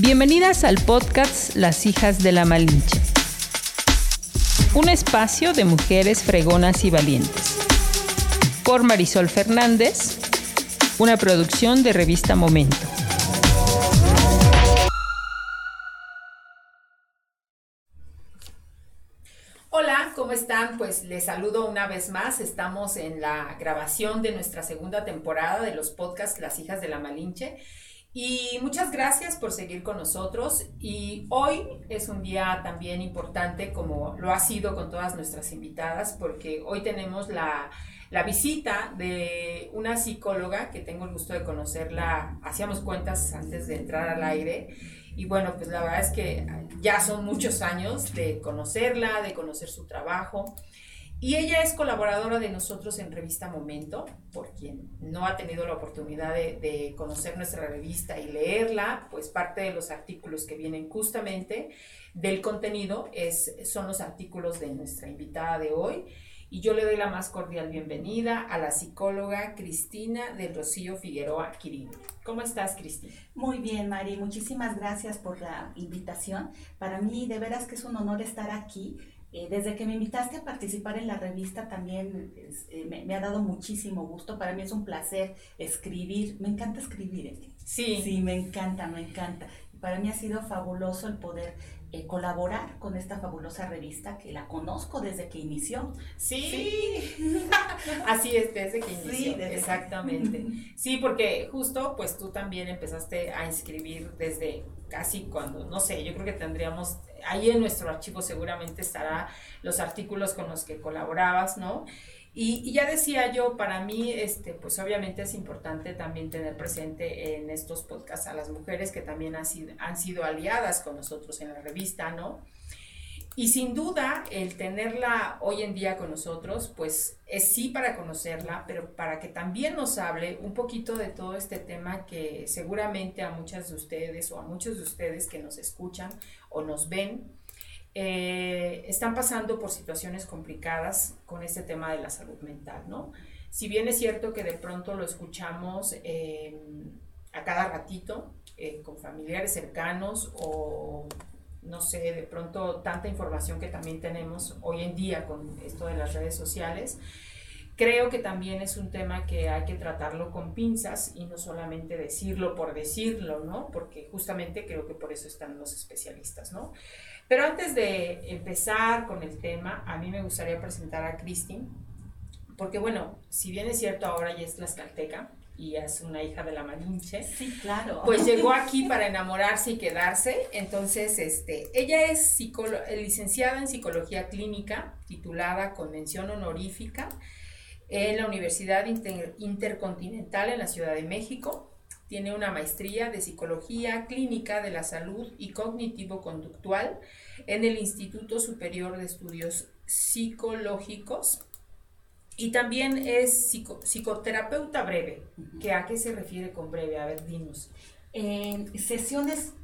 [0.00, 2.98] Bienvenidas al podcast Las hijas de la Malinche.
[4.74, 7.58] Un espacio de mujeres fregonas y valientes.
[8.64, 10.18] Por Marisol Fernández,
[10.98, 12.74] una producción de revista Momento.
[19.68, 20.78] Hola, ¿cómo están?
[20.78, 22.40] Pues les saludo una vez más.
[22.40, 26.98] Estamos en la grabación de nuestra segunda temporada de los podcasts Las hijas de la
[26.98, 27.58] Malinche.
[28.14, 30.66] Y muchas gracias por seguir con nosotros.
[30.78, 36.16] Y hoy es un día también importante, como lo ha sido con todas nuestras invitadas,
[36.18, 37.70] porque hoy tenemos la,
[38.10, 42.38] la visita de una psicóloga que tengo el gusto de conocerla.
[42.42, 44.76] Hacíamos cuentas antes de entrar al aire.
[45.16, 46.46] Y bueno, pues la verdad es que
[46.82, 50.54] ya son muchos años de conocerla, de conocer su trabajo.
[51.22, 55.74] Y ella es colaboradora de nosotros en Revista Momento, por quien no ha tenido la
[55.74, 61.70] oportunidad de, conocer nuestra revista y leerla, pues parte de los artículos que vienen justamente
[62.12, 66.06] del contenido es, son los artículos de nuestra invitada de hoy.
[66.50, 71.52] Y yo le doy la más cordial bienvenida a la psicóloga Cristina del Rocío Figueroa
[71.52, 71.92] Quirino.
[72.24, 73.14] ¿Cómo estás, Cristina?
[73.34, 74.16] Muy bien, Mari.
[74.16, 76.50] Muchísimas gracias por la invitación.
[76.78, 78.98] Para mí, de veras que es un honor estar aquí
[79.32, 82.34] eh, desde que me invitaste a participar en la revista también
[82.70, 84.38] eh, me, ha dado muchísimo gusto.
[84.38, 86.36] Para mí es un placer escribir.
[86.40, 87.26] Me encanta escribir.
[87.26, 87.38] ¿eh?
[87.64, 88.02] Sí.
[88.04, 89.46] Sí, me encanta, me encanta.
[89.80, 91.54] Para mí ha sido fabuloso el poder
[92.06, 95.92] colaborar con esta fabulosa revista que la conozco desde que inició.
[96.16, 97.14] Sí,
[98.06, 99.34] así es, desde que inició.
[99.34, 100.46] Sí, exactamente.
[100.76, 106.12] Sí, porque justo pues tú también empezaste a inscribir desde casi cuando, no sé, yo
[106.12, 109.28] creo que tendríamos, ahí en nuestro archivo seguramente estará
[109.62, 111.86] los artículos con los que colaborabas, ¿no?
[112.34, 117.50] Y, ya decía yo, para mí, este, pues obviamente es importante también tener presente en
[117.50, 121.52] estos podcasts a las mujeres que también han sido, han sido aliadas con nosotros en
[121.52, 122.40] la revista, ¿no?
[123.34, 128.64] Y sin duda, el tenerla hoy en día con nosotros, pues es sí para conocerla,
[128.66, 133.30] pero para que también nos hable un poquito de todo este tema que seguramente a
[133.30, 136.10] muchas de ustedes o a muchos de ustedes que nos escuchan
[136.50, 137.24] o nos ven,
[137.94, 143.12] eh, están pasando por situaciones complicadas con este tema de la salud mental, ¿no?
[143.48, 146.90] Si bien es cierto que de pronto lo escuchamos em,
[147.32, 151.06] a cada ratito eh, con familiares cercanos o
[151.62, 155.96] no sé, de pronto tanta información que también tenemos hoy en día con esto de
[155.96, 156.98] las redes sociales,
[157.76, 161.96] creo que también es un tema que hay que tratarlo con pinzas y no solamente
[161.96, 163.68] decirlo por decirlo, ¿no?
[163.72, 166.72] Porque justamente creo que por eso están los especialistas, ¿no?
[167.28, 171.68] Pero antes de empezar con el tema, a mí me gustaría presentar a Cristin,
[172.56, 176.52] porque bueno, si bien es cierto ahora ya es tlaxcalteca y es una hija de
[176.52, 178.02] la Malinche, sí, claro.
[178.04, 182.38] pues llegó aquí para enamorarse y quedarse, entonces este, ella es
[182.96, 187.08] licenciada en psicología clínica, titulada con mención honorífica
[187.88, 188.86] en la Universidad
[189.38, 191.72] Intercontinental en la Ciudad de México,
[192.08, 197.00] tiene una maestría de Psicología Clínica de la Salud y Cognitivo-Conductual
[197.46, 201.40] en el Instituto Superior de Estudios Psicológicos
[202.42, 203.52] y también es
[203.84, 205.22] psicoterapeuta breve.
[205.60, 206.98] ¿Que ¿A qué se refiere con breve?
[206.98, 207.70] A ver, dinos.
[208.76, 209.54] sesiones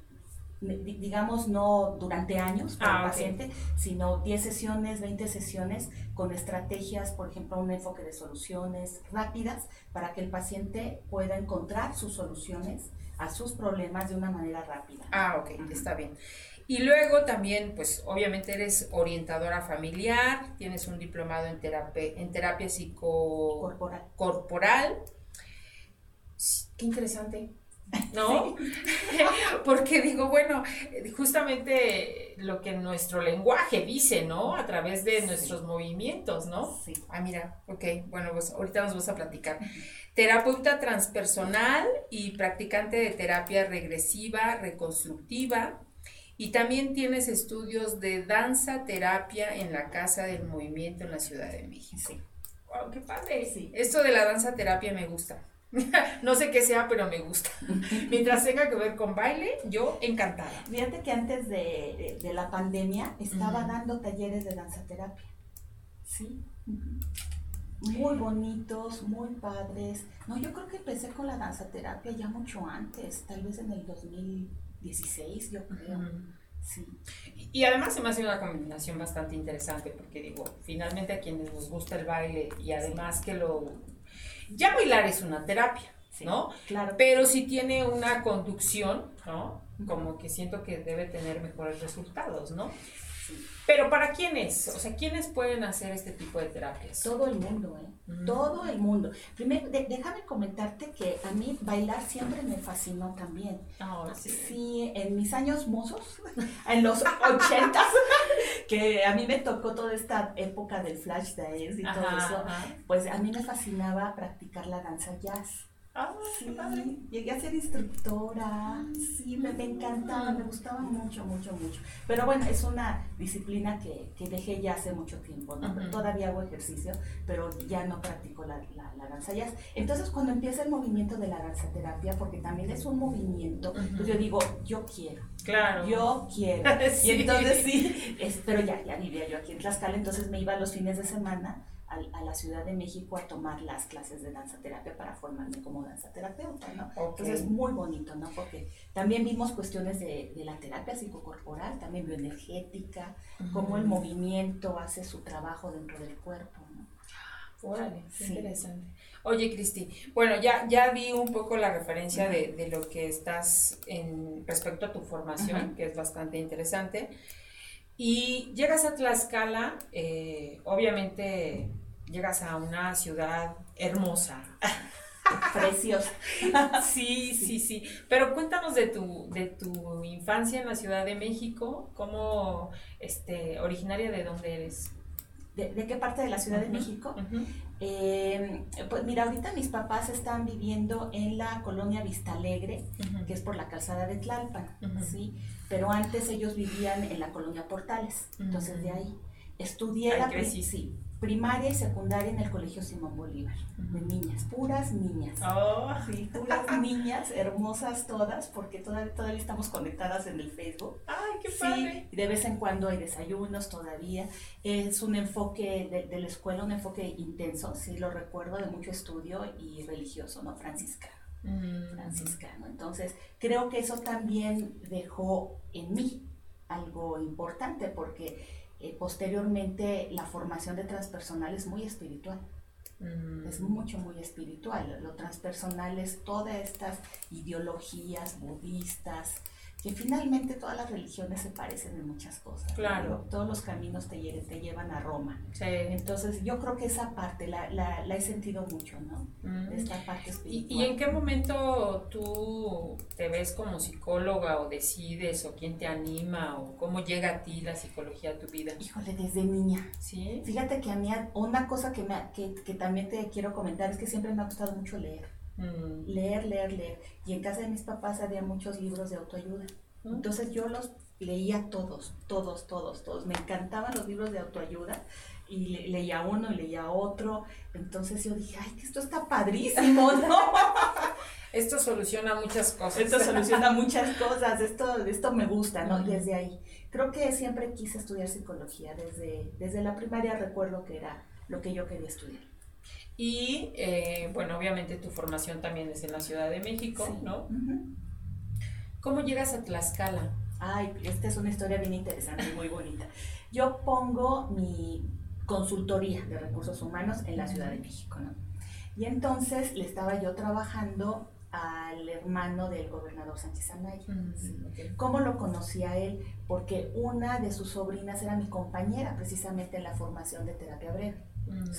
[0.60, 7.12] digamos, no durante años para el ah, paciente, sino 10 sesiones, 20 sesiones con estrategias,
[7.12, 12.90] por ejemplo, un enfoque de soluciones rápidas para que el paciente pueda encontrar sus soluciones
[13.18, 15.04] a sus problemas de una manera rápida.
[15.12, 16.16] Ah, ok, está bien.
[16.68, 22.68] Y luego también, pues obviamente eres orientadora familiar, tienes un diplomado en terapia, en terapia
[22.68, 24.04] psicocorporal.
[24.16, 24.98] corporal.
[26.76, 27.54] Qué interesante.
[28.12, 28.54] ¿no?
[29.64, 30.62] Porque digo, bueno,
[31.16, 34.54] justamente lo que nuestro lenguaje dice, ¿no?
[34.54, 36.80] A través de nuestros movimientos, ¿no?
[36.84, 36.92] Sí.
[37.08, 39.58] Ah, mira, ok, bueno, pues ahorita nos vamos a platicar.
[40.14, 45.80] Terapeuta transpersonal y practicante de terapia regresiva, reconstructiva.
[46.40, 51.50] Y también tienes estudios de danza terapia en la Casa del Movimiento en la Ciudad
[51.50, 52.00] de México.
[52.06, 52.20] Sí.
[52.68, 53.44] Wow, qué padre.
[53.52, 53.72] Sí.
[53.74, 55.42] Esto de la danza terapia me gusta.
[56.22, 57.50] no sé qué sea, pero me gusta.
[58.08, 60.48] Mientras tenga que ver con baile, yo encantada.
[60.70, 65.26] Fíjate que antes de, la pandemia estaba dando talleres de danza terapia.
[66.04, 66.40] Sí.
[67.80, 70.04] Muy bonitos, muy padres.
[70.28, 73.72] No, yo creo que empecé con la danza terapia ya mucho antes, tal vez en
[73.72, 73.84] el
[74.80, 75.98] 2016, yo creo.
[76.60, 76.86] Sí.
[77.52, 81.70] Y además se me hace una combinación bastante interesante porque digo, finalmente a quienes nos
[81.70, 83.72] gusta el baile y además que lo
[84.50, 85.92] ya bailar es una terapia.
[86.24, 86.50] ¿no?
[86.66, 86.94] Claro.
[86.98, 89.62] Pero si tiene una conducción, ¿no?
[89.86, 92.70] Como que siento que debe tener mejores resultados, ¿no?
[93.66, 94.68] Pero ¿para quiénes?
[94.68, 97.02] O sea, ¿quiénes pueden hacer este tipo de terapias?
[97.02, 97.88] Todo el mundo, ¿eh?
[98.24, 99.10] Todo el mundo.
[99.34, 103.60] Primero, déjame comentarte que a mí bailar siempre me fascinó también.
[103.82, 104.30] Oh, sí.
[104.30, 104.92] sí.
[104.94, 106.22] en mis años mozos,
[106.68, 107.86] en los ochentas,
[108.68, 112.44] que a mí me tocó toda esta época del flash dance y todo eso,
[112.86, 115.67] pues a mí me fascinaba practicar la danza jazz.
[116.00, 121.80] Ah, sí, llegué a ser instructora, sí, me, encantaba, me gustaba mucho, mucho, mucho.
[122.06, 125.74] Pero bueno, es una disciplina que, que dejé ya hace mucho tiempo, ¿no?
[125.90, 126.92] Todavía hago ejercicio,
[127.26, 129.52] pero ya no practico la, la, danza jazz.
[129.74, 134.06] Entonces, cuando empieza el movimiento de la danza terapia, porque también es un movimiento, pues
[134.06, 135.24] yo digo, yo quiero.
[135.42, 135.84] Claro.
[135.88, 136.62] Yo quiero.
[137.02, 138.16] Y entonces sí,
[138.46, 141.64] pero ya, ya vivía yo aquí en Tlaxcala, entonces me iba los fines de semana
[141.88, 145.82] a, la Ciudad de México a tomar las clases de danza terapia para formarme como
[145.82, 146.90] danza terapeuta, ¿no?
[146.96, 148.30] Entonces es muy bonito, ¿no?
[148.30, 153.16] Porque también vimos cuestiones de, de la terapia psicocorporal, también bioenergética,
[153.52, 156.86] cómo el movimiento hace su trabajo dentro del cuerpo, ¿no?
[157.62, 158.86] Órale, qué interesante.
[159.24, 163.80] Oye, Cristi, bueno, ya, ya vi un poco la referencia de, de, lo que estás
[163.86, 167.10] en respecto a tu formación, que es bastante interesante.
[168.00, 171.68] Y llegas a Tlaxcala, eh, obviamente
[172.06, 174.44] llegas a una ciudad hermosa.
[175.52, 176.10] Preciosa.
[176.82, 177.82] sí, sí, sí.
[178.08, 184.12] Pero cuéntanos de tu, de tu infancia en la Ciudad de México, cómo, este, originaria
[184.12, 184.92] de dónde eres.
[185.56, 187.16] ¿De, qué parte de la Ciudad de México?
[187.80, 192.84] Em, pues mira, ahorita mis papás están viviendo en la colonia Vista Alegre,
[193.26, 194.68] que es por la calzada de Tlalpan,
[195.04, 195.34] ¿sí?
[195.68, 199.18] Pero antes ellos vivían en la colonia Portales, entonces de ahí.
[199.58, 205.40] Estudié la sí, primaria y secundaria en el Colegio Simón Bolívar, de niñas, puras niñas.
[205.42, 205.92] Oh.
[206.06, 211.00] Sí, puras niñas, hermosas todas, porque todavía, todavía estamos conectadas en el Facebook.
[211.08, 212.06] ¡Ay, qué padre!
[212.08, 214.28] Sí, de vez en cuando hay desayunos todavía.
[214.62, 218.92] Es un enfoque de, de, la escuela, un enfoque intenso, sí, lo recuerdo, de mucho
[218.92, 220.54] estudio y religioso, ¿no?
[220.54, 221.17] Franciscano.
[221.94, 222.66] Franciscano.
[222.66, 226.28] Entonces, creo que eso también dejó en mí
[226.68, 228.46] algo importante, porque
[228.80, 232.40] eh, posteriormente la formación de transpersonal es muy espiritual.
[233.00, 233.46] Mm.
[233.46, 235.00] Es mucho, muy espiritual.
[235.02, 236.98] Lo transpersonal es todas estas
[237.30, 239.36] ideologías budistas,
[239.82, 242.72] que finalmente todas las religiones se parecen en muchas cosas.
[242.72, 243.24] Claro.
[243.30, 245.40] Todos los caminos te, te llevan a Roma.
[245.52, 245.64] Sí.
[245.66, 249.28] Entonces yo creo que esa parte la, la, la he sentido mucho, ¿no?
[249.42, 249.72] Mm.
[249.72, 250.80] Esta parte espiritual.
[250.80, 256.58] ¿Y, en qué momento tú te ves como psicóloga o decides o quién te anima
[256.58, 258.72] o cómo llega a ti la psicología a tu vida?
[258.80, 259.88] Híjole, desde niña.
[260.00, 260.42] Sí.
[260.44, 263.96] Fíjate que a mí una cosa que, me, que, que también te quiero comentar es
[263.96, 265.37] que siempre me ha gustado mucho leer.
[265.58, 266.06] Mm.
[266.06, 267.00] Leer, leer, leer.
[267.26, 269.66] Y en casa de mis papás había muchos libros de autoayuda.
[270.04, 270.14] Mm.
[270.14, 273.26] Entonces yo los leía todos, todos, todos, todos.
[273.26, 275.02] Me encantaban los libros de autoayuda
[275.48, 277.44] y leía uno y leía otro.
[277.74, 280.38] Entonces yo dije, ay, que esto está padrísimo, ¿no?
[281.52, 283.00] esto soluciona muchas cosas.
[283.00, 286.02] Esto soluciona muchas cosas, esto, esto me gusta, ¿no?
[286.04, 286.60] Desde ahí.
[286.90, 291.72] Creo que siempre quise estudiar psicología, desde, desde la primaria recuerdo que era lo que
[291.72, 292.47] yo quería estudiar.
[293.18, 297.48] Y eh, bueno, obviamente tu formación también es en la Ciudad de México, ¿no?
[299.00, 300.30] ¿Cómo llegas a Tlaxcala?
[300.60, 303.06] Ay, esta es una historia bien interesante, muy bonita.
[303.50, 305.04] Yo pongo mi
[305.46, 308.30] consultoría de recursos humanos en la Ciudad de México, ¿no?
[308.96, 314.04] Y entonces le estaba yo trabajando al hermano del gobernador Sánchez Anaya.
[314.96, 316.24] ¿Cómo lo conocí a él?
[316.46, 321.16] Porque una de sus sobrinas era mi compañera precisamente en la formación de terapia breve.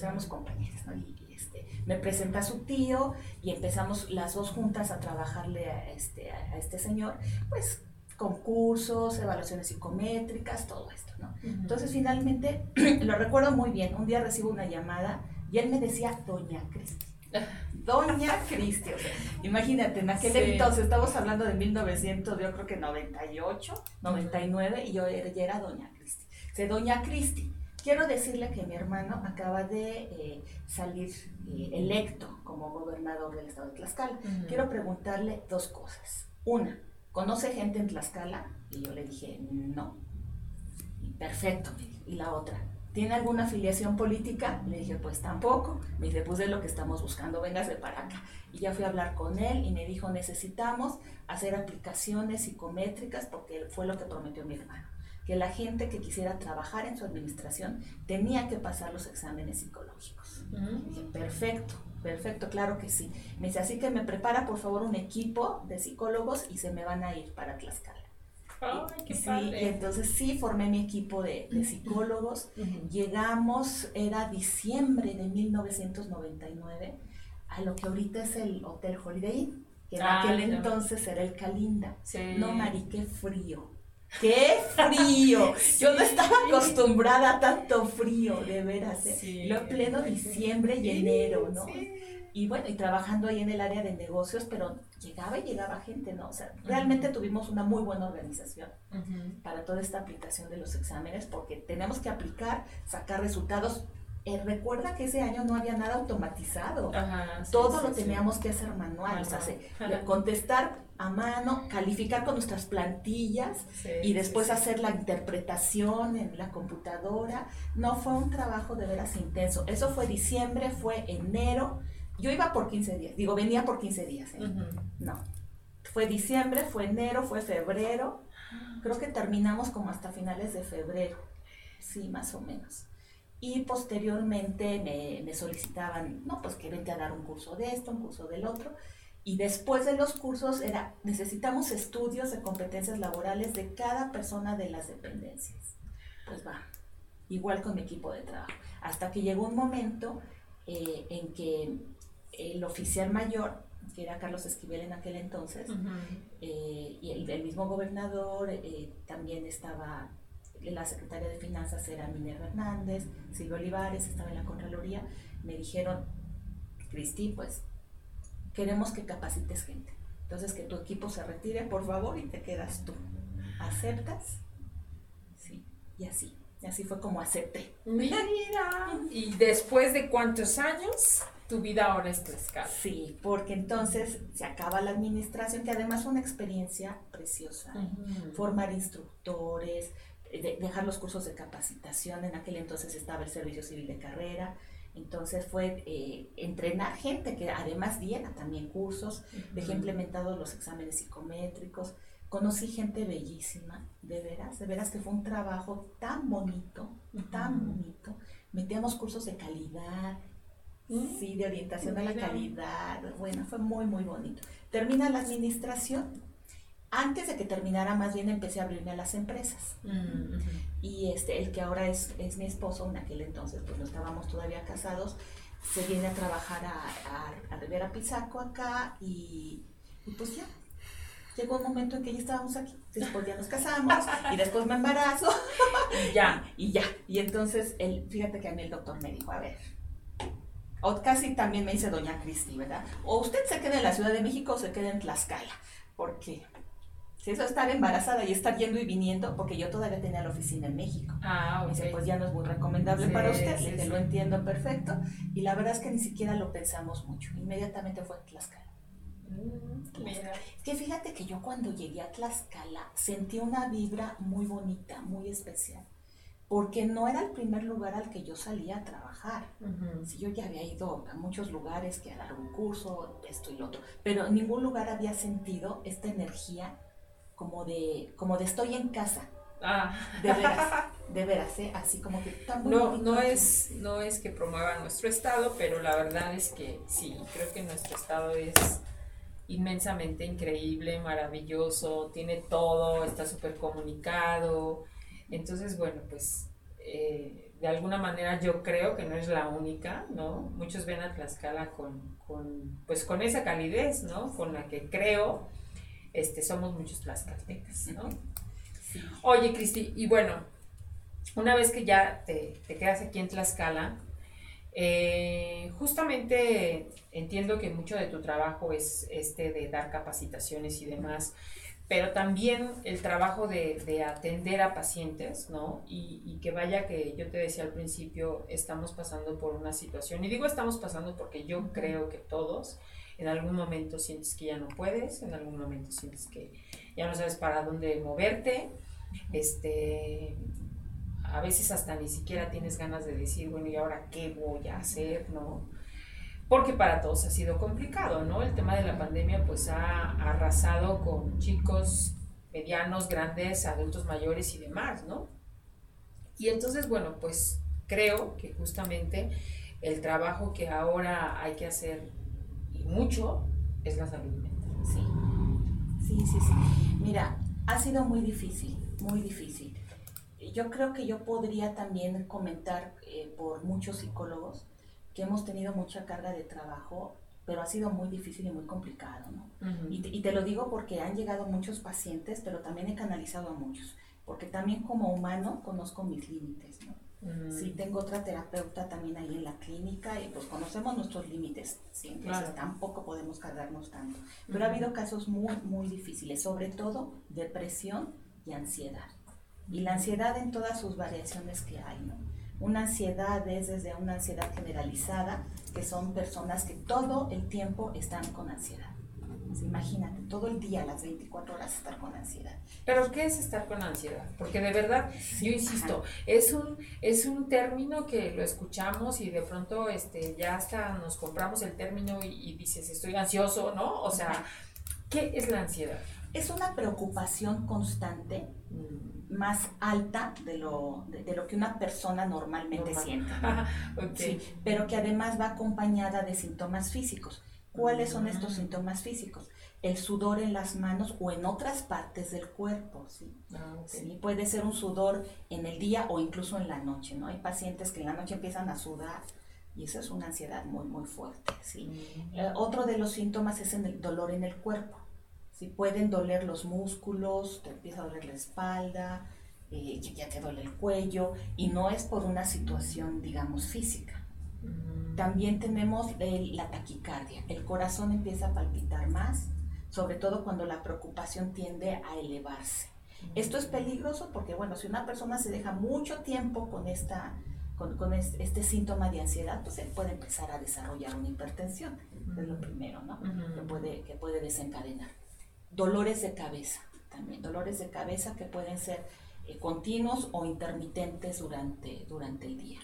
[0.02, 0.96] Éramos compañeras, ¿no?
[0.96, 5.92] Y, este, me presenta a su tío y empezamos las dos juntas a trabajarle a
[5.92, 7.16] este, a, este señor,
[7.50, 7.84] pues
[8.18, 11.34] concursos, evaluaciones psicométricas, todo esto, ¿no?
[11.42, 12.66] Entonces finalmente,
[13.02, 17.06] lo recuerdo muy bien, un día recibo una llamada y él me decía, Doña Cristi.
[17.74, 22.76] Doña Cristi, o sea, imagínate, en aquel entonces, estamos hablando de 1900, yo creo que
[22.76, 26.26] 98, 99, y yo ya era Doña Cristi.
[26.62, 31.10] O Doña Cristi, Quiero decirle que mi hermano acaba de eh, salir
[31.48, 34.20] eh, electo como gobernador del estado de Tlaxcala.
[34.48, 36.28] Quiero preguntarle dos cosas.
[36.46, 36.78] Una,
[37.12, 38.48] ¿conoce gente en Tlaxcala?
[38.70, 39.96] Y yo le dije, no.
[41.18, 41.72] perfecto.
[42.06, 42.60] Y la otra,
[42.94, 44.62] ¿tiene alguna afiliación política?
[44.68, 45.80] Le dije, pues tampoco.
[46.00, 48.24] Me dice, pues es lo que estamos buscando, véngase para acá.
[48.52, 53.68] Y ya fui a hablar con él y me dijo, necesitamos hacer aplicaciones psicométricas porque
[53.70, 54.88] fue lo que prometió mi hermano
[55.30, 60.44] que la gente que quisiera trabajar en su administración tenía que pasar los exámenes psicológicos.
[60.50, 61.76] Dije, perfecto.
[62.02, 63.12] Perfecto, claro que sí.
[63.40, 66.84] Me dice, así que me prepara por favor un equipo de psicólogos y se me
[66.84, 68.00] van a ir para Tlaxcala.
[68.60, 72.50] Ay, qué sí, y entonces sí formé mi equipo de, psicólogos.
[72.90, 76.98] Llegamos, era diciembre de 1999,
[77.50, 81.22] a lo que ahorita es el Hotel Holiday Inn, que en ah, aquel entonces era
[81.22, 81.98] el Calinda.
[82.40, 83.78] No, Mari, qué frío.
[84.20, 85.54] ¡Qué frío!
[85.80, 89.06] Yo no estaba acostumbrada a tanto frío, de veras.
[89.06, 89.46] ¿eh?
[89.48, 91.66] Lo pleno diciembre y enero, ¿no?
[92.34, 96.14] Y bueno, y trabajando ahí en el área de negocios, pero llegaba y llegaba gente,
[96.14, 96.30] ¿no?
[96.30, 98.70] O sea, realmente tuvimos una muy buena organización
[99.44, 103.84] para toda esta aplicación de los exámenes, porque tenemos que aplicar, sacar resultados.
[104.26, 106.92] Eh, recuerda que ese año no había nada automatizado.
[107.52, 109.40] Todo lo teníamos que hacer manual, o sea,
[110.06, 113.66] contestar a mano, calificar con nuestras plantillas
[114.04, 117.48] y después hacer la interpretación en la computadora.
[117.76, 119.64] No fue un trabajo de veras intenso.
[119.68, 121.82] Eso fue diciembre, fue enero
[122.20, 124.34] yo iba por 15 días, digo, venía por 15 días.
[124.34, 124.40] ¿eh?
[125.00, 125.24] No.
[125.84, 128.24] Fue diciembre, fue enero, fue febrero.
[128.84, 131.18] Creo que terminamos como hasta finales de febrero.
[131.80, 132.86] Sí, más o menos.
[133.42, 138.02] Y posteriormente me, solicitaban, no, pues que vente a dar un curso de esto, un
[138.02, 138.74] curso del otro.
[139.24, 144.70] Y después de los cursos era, necesitamos estudios de competencias laborales de cada persona de
[144.70, 145.78] las dependencias.
[146.26, 146.62] Pues va,
[147.30, 148.52] igual con mi equipo de trabajo.
[148.82, 150.22] Hasta que llegó un momento
[150.68, 151.80] eh, en que
[152.34, 153.64] el oficial mayor,
[153.96, 155.70] que era Carlos Esquivel en aquel entonces,
[156.42, 160.10] eh, y el, mismo gobernador, eh, también estaba
[160.62, 165.02] la secretaria de Finanzas era Minerva Hernández, Silvio Olivares estaba en la Contraloría,
[165.44, 166.06] me dijeron,
[166.90, 167.62] Cristi, pues
[168.54, 169.94] queremos que capacites gente.
[170.24, 172.94] Entonces que tu equipo se retire, por favor, y te quedas tú.
[173.60, 174.38] ¿Aceptas?
[175.38, 175.66] Sí,
[175.98, 176.38] y así.
[176.62, 177.74] Y así fue como acepté.
[177.86, 178.18] Mira,
[179.10, 181.24] ¿y después de cuántos años?
[181.50, 182.68] tu vida ahora es Tlaxcala.
[182.68, 187.74] Sí, porque entonces se acaba la administración, que además fue una experiencia preciosa.
[188.36, 189.92] Formar instructores,
[190.32, 194.56] dejar los cursos de capacitación, en aquel entonces estaba el servicio civil de carrera,
[194.96, 201.96] entonces fue eh, entrenar gente que además diera también cursos, dejé implementados los exámenes psicométricos,
[202.28, 206.90] conocí gente bellísima, de veras, de veras que fue un trabajo tan bonito,
[207.32, 208.16] tan bonito.
[208.52, 210.20] Metíamos cursos de calidad,
[211.20, 213.00] Sí, de orientación a la calidad.
[213.20, 214.42] Bueno, fue muy, muy bonito.
[214.72, 216.24] Termina la administración.
[216.92, 219.76] Antes de que terminara, más bien empecé a abrirme a las empresas.
[219.84, 220.40] Mm,
[220.82, 224.28] y este, el que ahora es, es, mi esposo, en aquel entonces, pues no estábamos
[224.28, 225.16] todavía casados,
[225.72, 229.64] se viene a trabajar a, a, Rivera Pizaco acá y,
[230.18, 230.46] pues ya,
[231.38, 234.76] llegó un momento en que ya estábamos aquí, después ya nos casamos y después me
[234.76, 235.30] embarazo.
[236.10, 236.52] y ya.
[236.58, 236.84] Y ya.
[237.08, 239.58] Y entonces, él, fíjate que a mí el doctor me dijo, a ver,
[240.82, 242.84] o casi también me dice doña Cristi, ¿verdad?
[243.04, 245.52] O usted se queda en la Ciudad de México o se queda en Tlaxcala.
[245.96, 246.42] Porque
[247.20, 250.68] si eso estar embarazada y estar yendo y viniendo, porque yo todavía tenía la oficina
[250.68, 251.14] en México.
[251.22, 251.72] Ah, ok.
[251.72, 254.94] Dice, pues ya no es muy recomendable para usted, sí, lo entiendo perfecto.
[255.36, 257.32] Y la verdad es que ni siquiera lo pensamos mucho.
[257.38, 258.66] Inmediatamente fue a Tlaxcala.
[259.30, 260.22] Mm, es
[260.64, 265.86] que fíjate que yo cuando llegué a Tlaxcala sentí una vibra muy bonita, muy especial
[266.48, 269.46] porque no era el primer lugar al que yo salía a trabajar.
[270.04, 273.58] Si yo ya había ido a muchos lugares que a dar un curso, esto y
[273.58, 276.80] lo otro, pero en ningún lugar había sentido esta energía
[277.40, 279.30] como de, como de estoy en casa.
[279.62, 279.98] Ah.
[280.22, 281.72] De veras, de veras, ¿eh?
[281.74, 285.96] así como que tan No, no es, no es que promueva nuestro estado, pero la
[285.96, 288.82] verdad es que sí, creo que nuestro estado es
[289.48, 294.84] inmensamente increíble, maravilloso, tiene todo, está súper comunicado,
[295.32, 300.42] entonces, bueno, pues eh, de alguna manera yo creo que no es la única, ¿no?
[300.56, 304.36] Muchos ven a Tlaxcala con, con, pues con esa calidez, ¿no?
[304.36, 305.48] Con la que creo
[306.20, 308.10] este, somos muchos tlaxcaltecas, ¿no?
[309.22, 310.44] Oye, Cristi, y bueno,
[311.36, 313.98] una vez que ya te, te quedas aquí en Tlaxcala,
[314.74, 321.34] eh, justamente entiendo que mucho de tu trabajo es este de dar capacitaciones y demás
[321.90, 325.84] pero también el trabajo de, atender a pacientes, ¿no?
[325.88, 330.30] Y, que vaya que yo te decía al principio, estamos pasando por una situación, y
[330.30, 332.80] digo estamos pasando porque yo creo que todos,
[333.20, 336.52] en algún momento sientes que ya no puedes, en algún momento sientes que
[336.98, 338.72] ya no sabes para dónde moverte,
[339.32, 340.38] este,
[341.24, 344.78] a veces hasta ni siquiera tienes ganas de decir, bueno, ¿y ahora qué voy a
[344.78, 345.70] hacer, no?
[346.50, 348.42] porque para todos ha sido complicado, ¿no?
[348.42, 352.16] El tema de la pandemia pues ha arrasado con chicos
[352.52, 355.30] medianos, grandes, adultos mayores y demás, ¿no?
[356.40, 359.30] Y entonces, bueno, pues creo que justamente
[359.82, 362.10] el trabajo que ahora hay que hacer,
[362.90, 363.48] mucho,
[363.84, 364.74] es la salud mental.
[364.86, 365.00] Sí,
[366.08, 366.54] sí, sí, sí.
[367.00, 369.78] Mira, ha sido muy difícil, muy difícil.
[370.54, 374.66] Yo creo que yo podría también comentar eh, por muchos psicólogos
[375.14, 379.32] que hemos tenido mucha carga de trabajo, pero ha sido muy difícil y muy complicado,
[379.32, 379.50] ¿no?
[379.90, 383.50] y, te, y, te, lo digo porque han llegado muchos pacientes, pero también he canalizado
[383.50, 386.94] a muchos, porque también como humano conozco mis límites, ¿no?
[387.52, 392.08] Sí, tengo otra terapeuta también ahí en la clínica y pues conocemos nuestros límites, ¿sí?
[392.08, 394.18] entonces tampoco podemos cargarnos tanto.
[394.48, 398.14] Pero ha habido casos muy, muy difíciles, sobre todo depresión
[398.46, 399.10] y ansiedad.
[399.70, 402.16] Y la ansiedad en todas sus variaciones que hay, ¿no?
[402.60, 408.26] Una ansiedad es desde una ansiedad generalizada, que son personas que todo el tiempo están
[408.34, 408.89] con ansiedad.
[409.62, 412.56] Imagínate, todo el día, las 24 horas, estar con ansiedad.
[412.86, 414.26] Pero ¿qué es estar con ansiedad?
[414.38, 419.42] Porque de verdad, yo insisto, es un, es un término que lo escuchamos y de
[419.42, 424.02] pronto este, ya hasta nos compramos el término y, dices, estoy ansioso, ¿no?
[424.04, 424.46] O sea,
[425.10, 426.00] ¿qué es la ansiedad?
[426.34, 428.48] Es una preocupación constante.
[428.70, 433.32] Mm más alta de lo, de, lo que una persona normalmente siente.
[434.64, 437.44] pero que además va acompañada de síntomas físicos.
[437.72, 439.50] ¿Cuáles son estos síntomas físicos?
[439.82, 443.08] El sudor en las manos o en otras partes del cuerpo.
[443.54, 444.18] Ah, ¿sí?
[444.22, 447.16] Puede ser un sudor en el día o incluso en la noche.
[447.16, 447.28] ¿no?
[447.28, 449.22] Hay pacientes que en la noche empiezan a sudar
[449.76, 451.54] y eso es una ansiedad muy, muy fuerte.
[451.62, 451.86] ¿sí?
[451.86, 452.36] Mm.
[452.36, 454.98] Eh, otro de los síntomas es el dolor en el cuerpo.
[455.52, 459.30] Si pueden doler los músculos, te empieza a doler la espalda,
[459.72, 464.19] eh, ya te duele el cuello, y no es por una situación, digamos, física.
[465.16, 469.50] También tenemos la taquicardia, el corazón empieza a palpitar más,
[469.90, 472.88] sobre todo cuando la preocupación tiende a elevarse.
[473.36, 477.34] Esto es peligroso porque, bueno, si una persona se deja mucho tiempo con, esta,
[477.78, 482.00] con, este, síntoma de ansiedad, pues él puede empezar a desarrollar una hipertensión,
[482.38, 483.20] es lo primero, ¿no?
[483.20, 485.10] que, puede, que puede desencadenar
[485.72, 489.06] dolores de cabeza también, dolores de cabeza que pueden ser
[489.48, 492.80] eh, continuos o intermitentes durante, durante el día.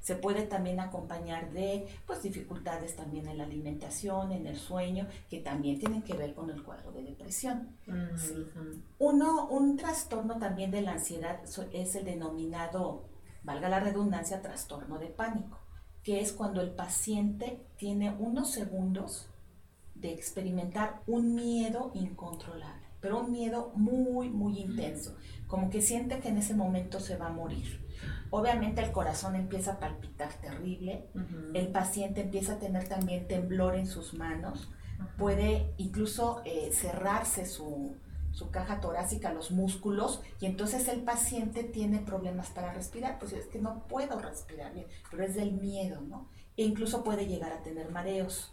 [0.00, 5.40] Se puede también acompañar de pues, dificultades también en la alimentación, en el sueño, que
[5.40, 7.76] también tienen que ver con el cuadro de depresión.
[8.98, 11.40] Uno, un trastorno también de la ansiedad
[11.72, 13.08] es el denominado,
[13.42, 15.58] valga la redundancia, trastorno de pánico,
[16.02, 19.28] que es cuando el paciente tiene unos segundos
[19.96, 25.16] de experimentar un miedo incontrolable, pero un miedo muy, muy intenso,
[25.48, 27.85] como que siente que en ese momento se va a morir.
[28.30, 31.06] Obviamente el corazón empieza a palpitar terrible,
[31.54, 34.68] el paciente empieza a tener también temblor en sus manos,
[35.16, 37.96] puede incluso eh, cerrarse su,
[38.32, 43.46] su caja torácica, los músculos, y entonces el paciente tiene problemas para respirar, pues es
[43.46, 46.28] que no puedo respirar bien, pero es del miedo, ¿no?
[46.56, 48.52] E incluso puede llegar a tener mareos.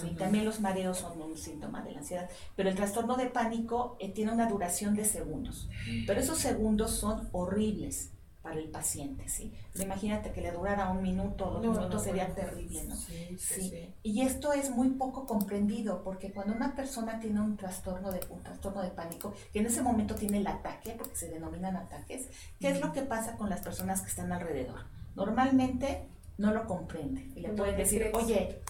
[0.00, 3.96] Sí, también los mareos son un síntoma de la ansiedad, pero el trastorno de pánico
[3.98, 5.68] eh, tiene una duración de segundos,
[6.06, 8.12] pero esos segundos son horribles
[8.46, 9.52] para el paciente, ¿sí?
[9.74, 12.94] imagínate que le durara un minuto o dos minutos sería terrible, ¿no?
[12.94, 18.12] Sí, sí, Y esto es muy poco comprendido porque cuando una persona tiene un trastorno
[18.12, 21.76] de un trastorno de pánico, que en ese momento tiene el ataque, porque se denominan
[21.76, 22.28] ataques,
[22.60, 24.78] ¿qué es lo que pasa con las personas que están alrededor?
[25.16, 26.06] Normalmente
[26.38, 28.62] no lo comprende y le pueden decir, oye,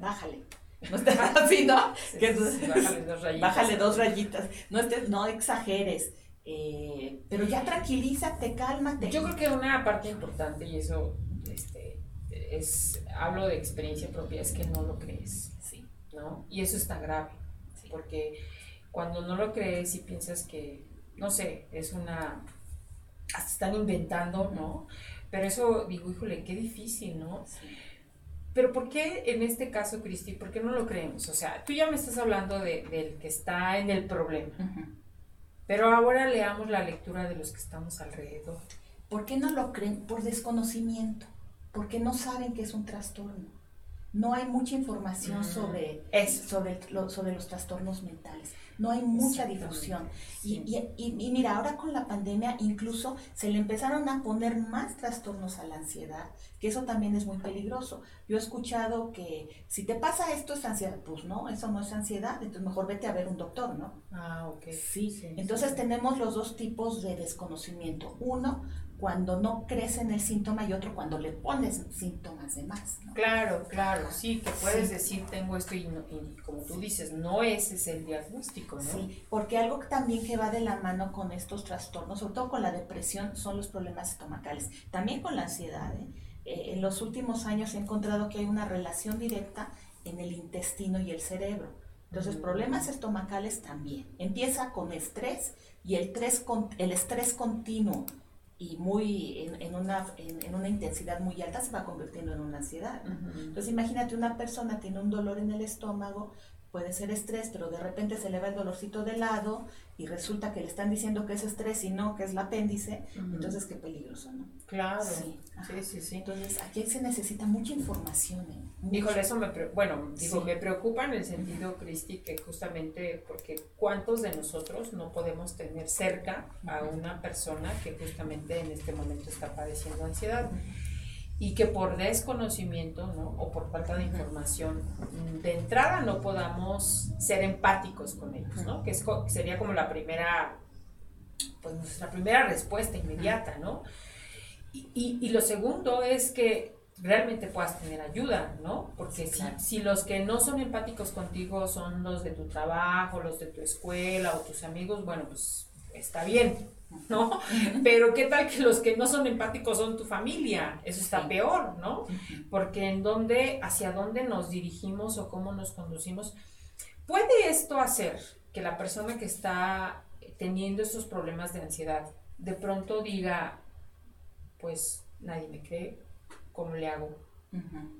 [0.00, 0.42] bájale.
[0.90, 1.94] No estés así, ¿no?
[1.94, 3.40] bájale dos rayitas.
[3.40, 4.44] Bájale dos rayitas.
[4.68, 6.10] No, estés, no exageres.
[6.48, 9.10] Eh, pero ya tranquilízate, cálmate.
[9.10, 11.16] Yo creo que una parte importante, y eso
[11.50, 11.98] este,
[12.30, 15.52] es, hablo de experiencia propia, es que no lo crees.
[15.60, 15.84] Sí.
[16.12, 16.46] ¿no?
[16.48, 17.30] Y eso está grave.
[17.90, 18.38] Porque
[18.92, 20.84] cuando no lo crees y piensas que,
[21.16, 22.44] no sé, es una.
[23.34, 24.86] Hasta están inventando, ¿no?
[25.30, 27.44] Pero eso, digo, híjole, qué difícil, ¿no?
[27.46, 27.76] Sí.
[28.54, 31.28] Pero ¿por qué en este caso, Cristi, por qué no lo creemos?
[31.28, 34.54] O sea, tú ya me estás hablando de, del que está en el problema.
[35.66, 38.58] Pero ahora leamos la lectura de los que estamos alrededor.
[39.08, 40.06] ¿Por qué no lo creen?
[40.06, 41.26] Por desconocimiento.
[41.72, 43.48] Porque no saben que es un trastorno.
[44.16, 50.08] No hay mucha información sobre, sobre, sobre los trastornos mentales no hay mucha difusión.
[50.42, 50.62] Y,
[50.96, 55.58] y, y, mira, ahora con la pandemia incluso se le empezaron a poner más trastornos
[55.58, 58.02] a la ansiedad, que eso también es muy peligroso.
[58.28, 61.92] Yo he escuchado que si te pasa esto es ansiedad, pues no, eso no es
[61.92, 64.02] ansiedad, entonces mejor vete a ver un doctor, ¿no?
[64.12, 64.66] Ah, ok.
[64.72, 68.16] Sí, entonces tenemos los dos tipos de desconocimiento.
[68.20, 68.64] Uno,
[68.98, 72.98] cuando no crece en el síntoma y otro cuando le pones síntomas de más.
[73.14, 75.86] Claro, claro, sí, que puedes decir tengo esto y,
[76.44, 78.82] como tú dices, no ese es el diagnóstico, ¿no?
[78.82, 82.62] Sí, porque algo también que va de la mano con estos trastornos, sobre todo con
[82.62, 86.08] la depresión, son los problemas estomacales, también con la ansiedad, ¿eh?
[86.44, 89.70] eh, en los últimos años he encontrado que hay una relación directa
[90.04, 91.68] en el intestino y el cerebro.
[92.10, 94.06] Entonces, problemas estomacales también.
[94.18, 95.54] Empieza con estrés
[95.84, 96.12] y el,
[96.78, 98.06] el estrés continuo
[98.58, 103.02] y muy en, una, en, una intensidad muy alta se va convirtiendo en una ansiedad.
[103.04, 106.32] Entonces imagínate una persona tiene un dolor en el estómago,
[106.76, 110.52] puede ser estrés, pero de repente se le va el dolorcito de lado y resulta
[110.52, 113.76] que le están diciendo que es estrés y no, que es el apéndice, entonces qué
[113.76, 114.44] peligroso, ¿no?
[114.66, 115.02] Claro.
[115.02, 115.40] Sí,
[115.82, 118.44] sí, sí, Entonces aquí se necesita mucha información.
[118.50, 119.02] ¿eh?
[119.16, 124.36] eso me, bueno, digo, me preocupa en el sentido, Cristi, que justamente porque cuántos de
[124.36, 130.04] nosotros no podemos tener cerca a una persona que justamente en este momento está padeciendo
[130.04, 130.50] ansiedad
[131.38, 133.28] y que por desconocimiento ¿no?
[133.38, 134.82] o por falta de información
[135.42, 138.82] de entrada no podamos ser empáticos con ellos, ¿no?
[138.82, 140.56] que sería como la primera,
[141.60, 143.82] pues nuestra primera respuesta inmediata, ¿no?
[144.72, 148.90] Y, y, lo segundo es que realmente puedas tener ayuda, ¿no?
[148.98, 153.38] Porque si, si los que no son empáticos contigo son los de tu trabajo, los
[153.38, 156.68] de tu escuela o tus amigos, bueno, pues está bien,
[157.08, 157.40] ¿no?
[157.82, 161.78] Pero qué tal que los que no son empáticos son tu familia, eso está peor,
[161.78, 162.06] ¿no?
[162.50, 166.34] Porque en dónde, hacia dónde nos dirigimos o cómo nos conducimos,
[167.06, 168.20] puede esto hacer
[168.52, 170.04] que la persona que está
[170.38, 173.58] teniendo estos problemas de ansiedad de pronto diga,
[174.58, 176.02] pues nadie me cree,
[176.52, 177.10] ¿cómo le hago?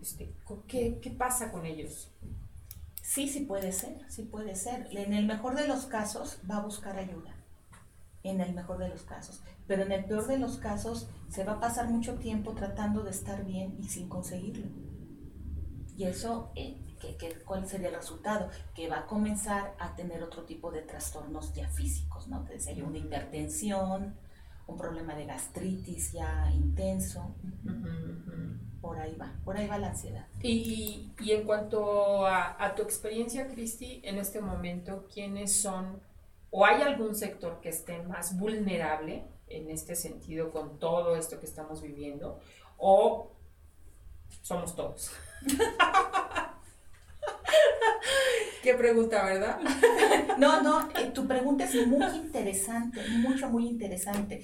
[0.02, 0.34] este,
[0.68, 2.10] ¿qué, ¿Qué pasa con ellos?
[3.00, 4.88] Sí, sí puede ser, sí puede ser.
[4.90, 7.35] En el mejor de los casos va a buscar ayuda
[8.28, 9.42] en el mejor de los casos.
[9.66, 13.10] Pero en el peor de los casos se va a pasar mucho tiempo tratando de
[13.10, 14.66] estar bien y sin conseguirlo.
[15.96, 16.76] Y eso, eh,
[17.44, 18.50] ¿cuál sería el resultado?
[18.74, 22.44] Que va a comenzar a tener otro tipo de trastornos ya físicos, ¿no?
[22.44, 24.14] Te decía yo, una hipertensión,
[24.66, 27.34] un problema de gastritis ya intenso.
[28.80, 30.26] Por ahí va, por ahí va la ansiedad.
[30.42, 36.00] Y, y en cuanto a, a tu experiencia, Cristi, en este momento, ¿quiénes son
[36.58, 41.44] o hay algún sector que esté más vulnerable en este sentido con todo esto que
[41.44, 42.40] estamos viviendo,
[42.78, 43.30] o
[44.40, 45.10] somos todos.
[48.62, 49.60] Qué pregunta, ¿verdad?
[50.38, 54.42] no, no, eh, tu pregunta es muy interesante, mucho, muy interesante.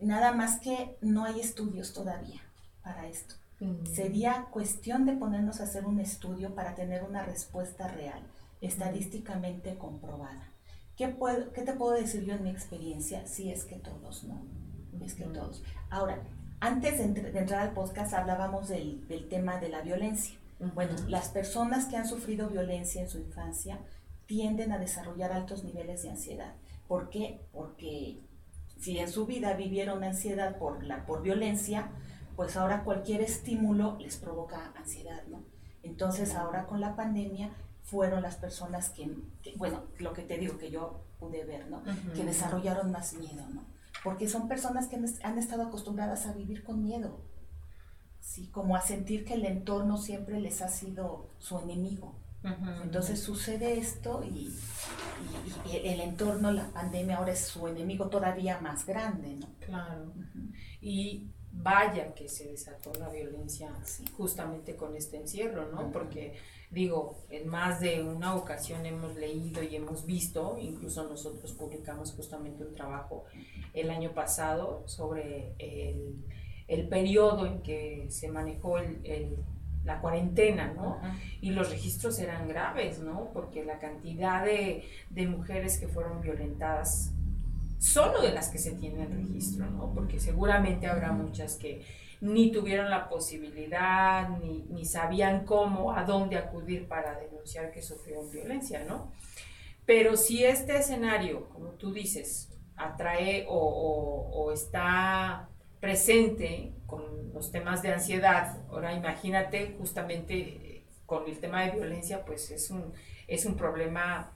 [0.00, 2.42] Nada más que no hay estudios todavía
[2.82, 3.36] para esto.
[3.60, 3.86] Mm.
[3.86, 8.20] Sería cuestión de ponernos a hacer un estudio para tener una respuesta real,
[8.60, 10.51] estadísticamente comprobada.
[10.96, 13.26] ¿Qué, puedo, ¿Qué te puedo decir yo en mi experiencia?
[13.26, 14.42] Si es que todos, ¿no?
[15.04, 15.62] Es que todos.
[15.90, 16.22] Ahora,
[16.60, 20.36] antes de, entrar al podcast hablábamos del, del, tema de la violencia.
[20.74, 23.80] Bueno, las personas que han sufrido violencia en su infancia
[24.26, 26.54] tienden a desarrollar altos niveles de ansiedad.
[26.86, 27.40] ¿Por qué?
[27.52, 28.20] Porque
[28.78, 31.90] si en su vida vivieron ansiedad por, la, por violencia,
[32.36, 35.44] pues ahora cualquier estímulo les provoca ansiedad, ¿no?
[35.82, 37.50] Entonces ahora con la pandemia
[37.82, 39.10] fueron las personas que,
[39.56, 41.82] bueno, lo que te digo que yo pude ver, ¿no?
[42.14, 43.64] Que desarrollaron más miedo, ¿no?
[44.02, 47.20] Porque son personas que han estado acostumbradas a vivir con miedo,
[48.20, 48.48] ¿sí?
[48.48, 52.14] Como a sentir que el entorno siempre les ha sido su enemigo.
[52.82, 54.52] Entonces sucede esto y,
[55.70, 59.46] el entorno, la pandemia ahora es su enemigo todavía más grande, ¿no?
[59.60, 60.12] Claro.
[60.80, 63.70] Y vaya que se desató la violencia
[64.16, 65.92] justamente con este encierro, ¿no?
[65.92, 66.34] Porque
[66.70, 72.64] digo, en más de una ocasión hemos leído y hemos visto, incluso nosotros publicamos justamente
[72.64, 73.24] un trabajo
[73.74, 76.24] el año pasado sobre el,
[76.68, 79.36] el periodo en que se manejó el,
[79.84, 81.00] la cuarentena, ¿no?
[81.40, 83.30] Y los registros eran graves, ¿no?
[83.32, 87.12] Porque la cantidad de, de mujeres que fueron violentadas
[87.82, 89.92] solo de las que se tiene el registro, ¿no?
[89.92, 91.84] Porque seguramente habrá muchas que
[92.20, 98.30] ni tuvieron la posibilidad, ni, ni sabían cómo, a dónde acudir para denunciar que sufrieron
[98.30, 99.12] violencia, ¿no?
[99.84, 105.48] Pero si este escenario, como tú dices, atrae o, o, está
[105.80, 112.52] presente con los temas de ansiedad, ahora imagínate justamente con el tema de violencia, pues
[112.52, 112.92] es un,
[113.26, 114.32] es un problema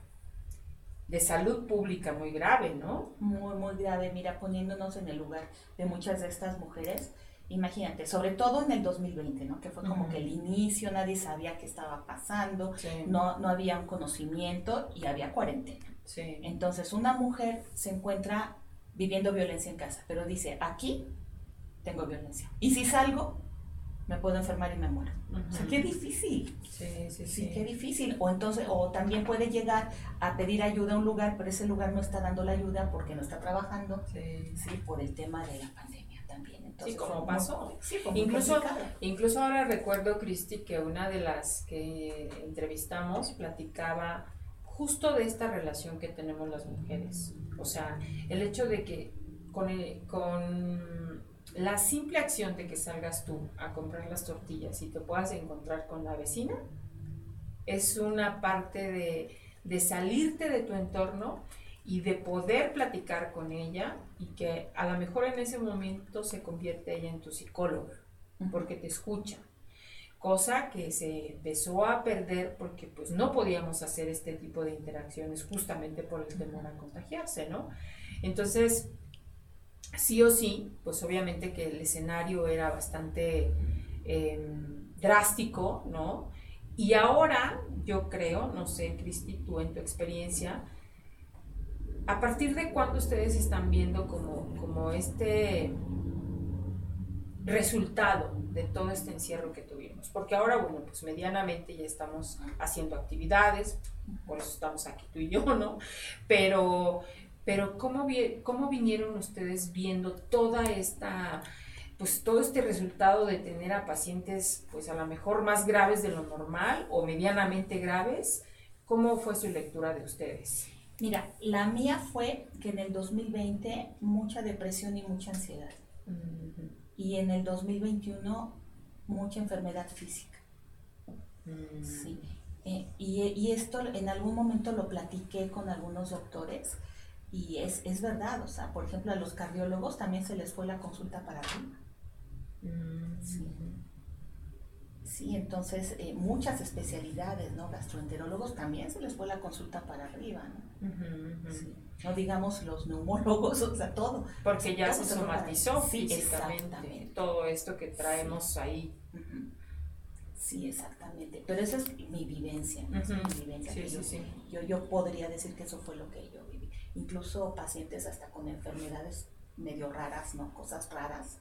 [1.07, 3.15] de salud pública muy grave, ¿no?
[3.19, 4.11] Muy, muy grave.
[4.13, 7.13] Mira, poniéndonos en el lugar de muchas de estas mujeres,
[7.49, 9.61] imagínate, sobre todo en el 2020, ¿no?
[9.61, 12.73] Que fue como que el inicio, nadie sabía qué estaba pasando,
[13.07, 15.85] no, no había un conocimiento y había cuarentena.
[16.15, 18.57] Entonces, una mujer se encuentra
[18.93, 21.05] viviendo violencia en casa, pero dice, aquí
[21.83, 22.49] tengo violencia.
[22.59, 23.39] Y si salgo,
[24.07, 25.11] me puedo enfermar y me muero.
[25.31, 26.57] O sea, qué difícil.
[26.63, 27.51] Sí, sí, sí.
[27.53, 28.15] qué difícil.
[28.19, 31.91] O entonces, o también puede llegar a pedir ayuda a un lugar, pero ese lugar
[31.93, 34.03] no está dando la ayuda porque no está trabajando.
[34.11, 34.55] Sí.
[34.85, 36.63] por el tema de la pandemia también.
[36.63, 37.77] Entonces, sí, como pasó.
[38.13, 38.61] incluso,
[39.01, 44.25] incluso ahora recuerdo, Cristi, que una de las que entrevistamos platicaba
[44.63, 47.35] justo de esta relación que tenemos las mujeres.
[47.57, 49.11] O sea, el hecho de que
[49.51, 49.67] con,
[50.05, 51.06] con
[51.57, 55.87] la simple acción de que salgas tú a comprar las tortillas y te puedas encontrar
[55.87, 56.55] con la vecina,
[57.65, 61.43] es una parte de, de salirte de tu entorno
[61.83, 66.43] y de poder platicar con ella y que a lo mejor en ese momento se
[66.43, 67.93] convierte ella en tu psicóloga,
[68.51, 69.37] porque te escucha.
[70.19, 75.43] Cosa que se empezó a perder porque pues no podíamos hacer este tipo de interacciones
[75.43, 77.69] justamente por el temor a contagiarse, ¿no?
[78.21, 78.89] Entonces,
[79.95, 83.51] sí o sí, pues obviamente que el escenario era bastante
[84.05, 86.31] em, drástico, ¿no?
[86.75, 90.63] Y ahora yo creo, no sé, Cristi, tú en tu experiencia,
[92.07, 95.73] ¿A partir de cuándo ustedes están viendo como, como este
[97.43, 100.07] resultado de todo este encierro que tuvimos?
[100.09, 103.77] Porque ahora, bueno, pues medianamente ya estamos haciendo actividades,
[104.25, 105.79] por eso estamos aquí tú y yo, ¿no?
[106.29, 107.01] Pero,
[107.47, 108.05] pero ¿cómo,
[108.43, 111.41] cómo vinieron ustedes viendo toda esta
[111.97, 116.09] pues todo este resultado de tener a pacientes pues a lo mejor más graves de
[116.09, 118.43] lo normal o medianamente graves,
[118.83, 120.67] ¿cómo fue su lectura de ustedes?
[120.99, 125.71] Mira, la mía fue que en el 2020 mucha depresión y mucha ansiedad.
[126.97, 128.61] Y en el 2021
[129.07, 130.37] mucha enfermedad física.
[131.45, 131.81] Mm.
[131.81, 132.19] Sí.
[132.65, 136.77] Eh, y, esto en algún momento lo platiqué con algunos doctores
[137.31, 140.65] y es, es, verdad, o sea, por ejemplo a los cardiólogos también se les fue
[140.65, 141.79] la consulta para arriba.
[142.61, 143.21] Mm.
[143.21, 143.57] Sí.
[145.03, 147.69] Sí, entonces eh, muchas especialidades, ¿no?
[147.69, 150.89] Gastroenterólogos también se les fue la consulta para arriba, ¿no?
[152.03, 154.25] No digamos los neumólogos, o sea, todo.
[154.43, 158.93] Porque ya se somatizó físicamente todo esto que traemos ahí.
[160.35, 161.43] Sí, exactamente.
[161.47, 162.99] Pero esa es mi vivencia, ¿no?
[162.99, 163.85] mi vivencia.
[164.51, 166.36] yo, yo, podría decir que eso fue lo que yo.
[166.97, 170.53] Incluso pacientes hasta con enfermedades medio raras, ¿no?
[170.53, 171.37] Cosas raras,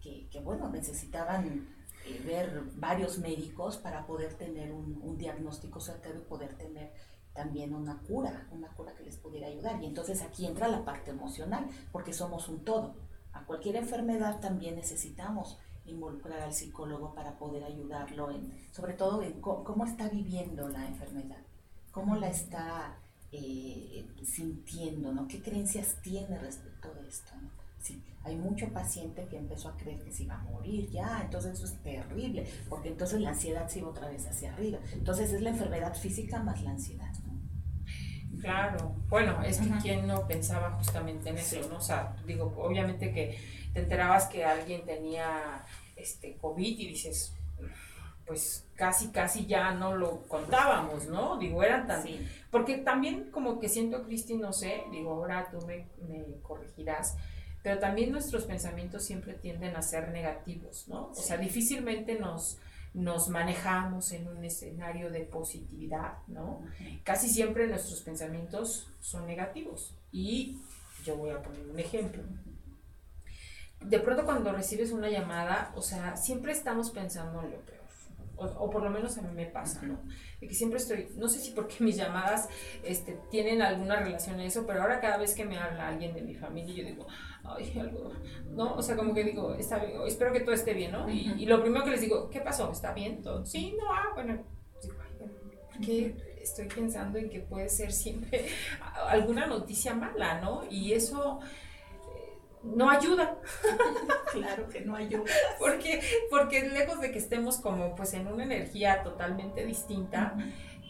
[0.00, 1.68] que, que bueno, necesitaban
[2.04, 6.92] eh, ver varios médicos para poder tener un, diagnóstico certero y poder tener
[7.32, 9.80] también una cura, una cura que les pudiera ayudar.
[9.82, 12.96] Y entonces aquí entra la parte emocional, porque somos un todo.
[13.32, 19.40] A cualquier enfermedad también necesitamos involucrar al psicólogo para poder ayudarlo en, sobre todo en
[19.40, 21.42] cómo, está viviendo la enfermedad,
[21.92, 22.98] cómo la está
[23.32, 25.26] eh, sintiendo, ¿no?
[25.26, 27.32] ¿Qué creencias tiene respecto de esto?
[27.80, 31.54] Sí, hay mucho paciente que empezó a creer que se iba a morir ya, entonces
[31.54, 34.78] eso es terrible, porque entonces la ansiedad se iba otra vez hacia arriba.
[34.92, 37.12] Entonces es la enfermedad física más la ansiedad.
[38.40, 41.76] Claro, bueno, es que quien no pensaba justamente en eso, ¿no?
[41.76, 43.38] O sea, digo, obviamente que
[43.72, 45.64] te enterabas que alguien tenía
[45.94, 47.34] este COVID y dices,
[48.32, 51.36] pues casi, casi ya no lo contábamos, ¿no?
[51.36, 52.02] Digo, eran tan...
[52.50, 57.14] Porque también como que siento, Cristi, no sé, digo, ahora tú me, me corregirás,
[57.62, 61.10] pero también nuestros pensamientos siempre tienden a ser negativos, ¿no?
[61.10, 62.56] O sea, difícilmente nos,
[62.94, 66.62] nos manejamos en un escenario de positividad, ¿no?
[67.04, 69.94] Casi siempre nuestros pensamientos son negativos.
[70.10, 70.56] Y
[71.04, 72.22] yo voy a poner un ejemplo.
[73.80, 77.81] De pronto cuando recibes una llamada, o sea, siempre estamos pensando en lo peor
[78.44, 80.00] o, por lo menos a mí me pasa, ¿no?
[80.40, 82.48] De que siempre estoy, no sé si porque mis llamadas
[82.82, 86.22] este, tienen alguna relación a eso, pero ahora cada vez que me habla alguien de
[86.22, 87.06] mi familia, yo digo,
[87.44, 88.12] ay, algo,
[88.50, 88.74] ¿no?
[88.74, 91.08] O sea, como que digo, está bien, espero que todo esté bien, ¿no?
[91.08, 92.70] Y, lo primero que les digo, ¿qué pasó?
[92.70, 93.44] ¿Está bien todo?
[93.44, 94.42] Sí, no, ah, bueno,
[94.82, 94.94] digo,
[95.80, 98.46] ay, estoy pensando en que puede ser siempre
[99.08, 100.62] alguna noticia mala, ¿no?
[100.70, 101.40] Y eso
[102.62, 103.38] no ayuda.
[104.32, 105.24] claro que no ayuda.
[105.58, 110.36] porque, porque lejos de que estemos como pues en una energía totalmente distinta,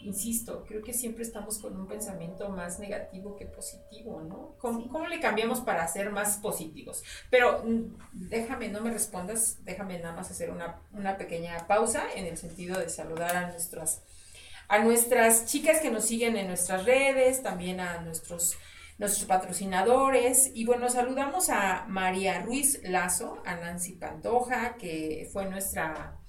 [0.03, 4.55] insisto, creo que siempre estamos con un pensamiento más negativo que positivo, ¿no?
[4.59, 7.03] ¿Cómo, le cambiamos para ser más positivos?
[7.29, 12.25] Pero mm, déjame, no me respondas, déjame nada más hacer una, una pequeña pausa en
[12.25, 14.03] el sentido de saludar a nuestras,
[14.67, 18.57] a nuestras chicas que nos siguen en nuestras redes, también a nuestros
[19.03, 20.49] nuestros patrocinadores.
[20.53, 26.22] Y bueno, saludamos a María Ruiz Lazo, a Nancy Pantoja, que fue nuestra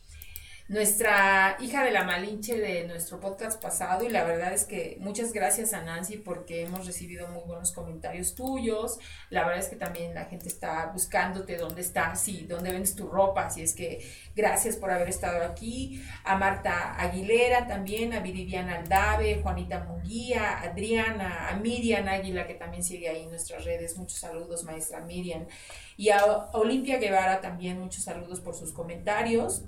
[0.67, 5.35] nuestra hija de la Malinche de nuestro podcast pasado y la verdad es que muchas
[5.35, 8.99] gracias a Nancy porque hemos recibido muy buenos comentarios tuyos.
[9.29, 13.09] La verdad es que también la gente está buscándote dónde estás y dónde vendes tu
[13.09, 16.03] ropa, así es que gracias por haber estado aquí.
[16.25, 22.83] A Marta Aguilera también, a Viridiana Aldave, Juanita Munguía, Adriana, a Miriam Águila que también
[22.83, 23.99] sigue ahí en nuestras redes.
[23.99, 25.47] Muchos saludos, maestra Miriam.
[25.99, 26.25] Y a
[26.55, 29.65] Olimpia Guevara también muchos saludos por sus comentarios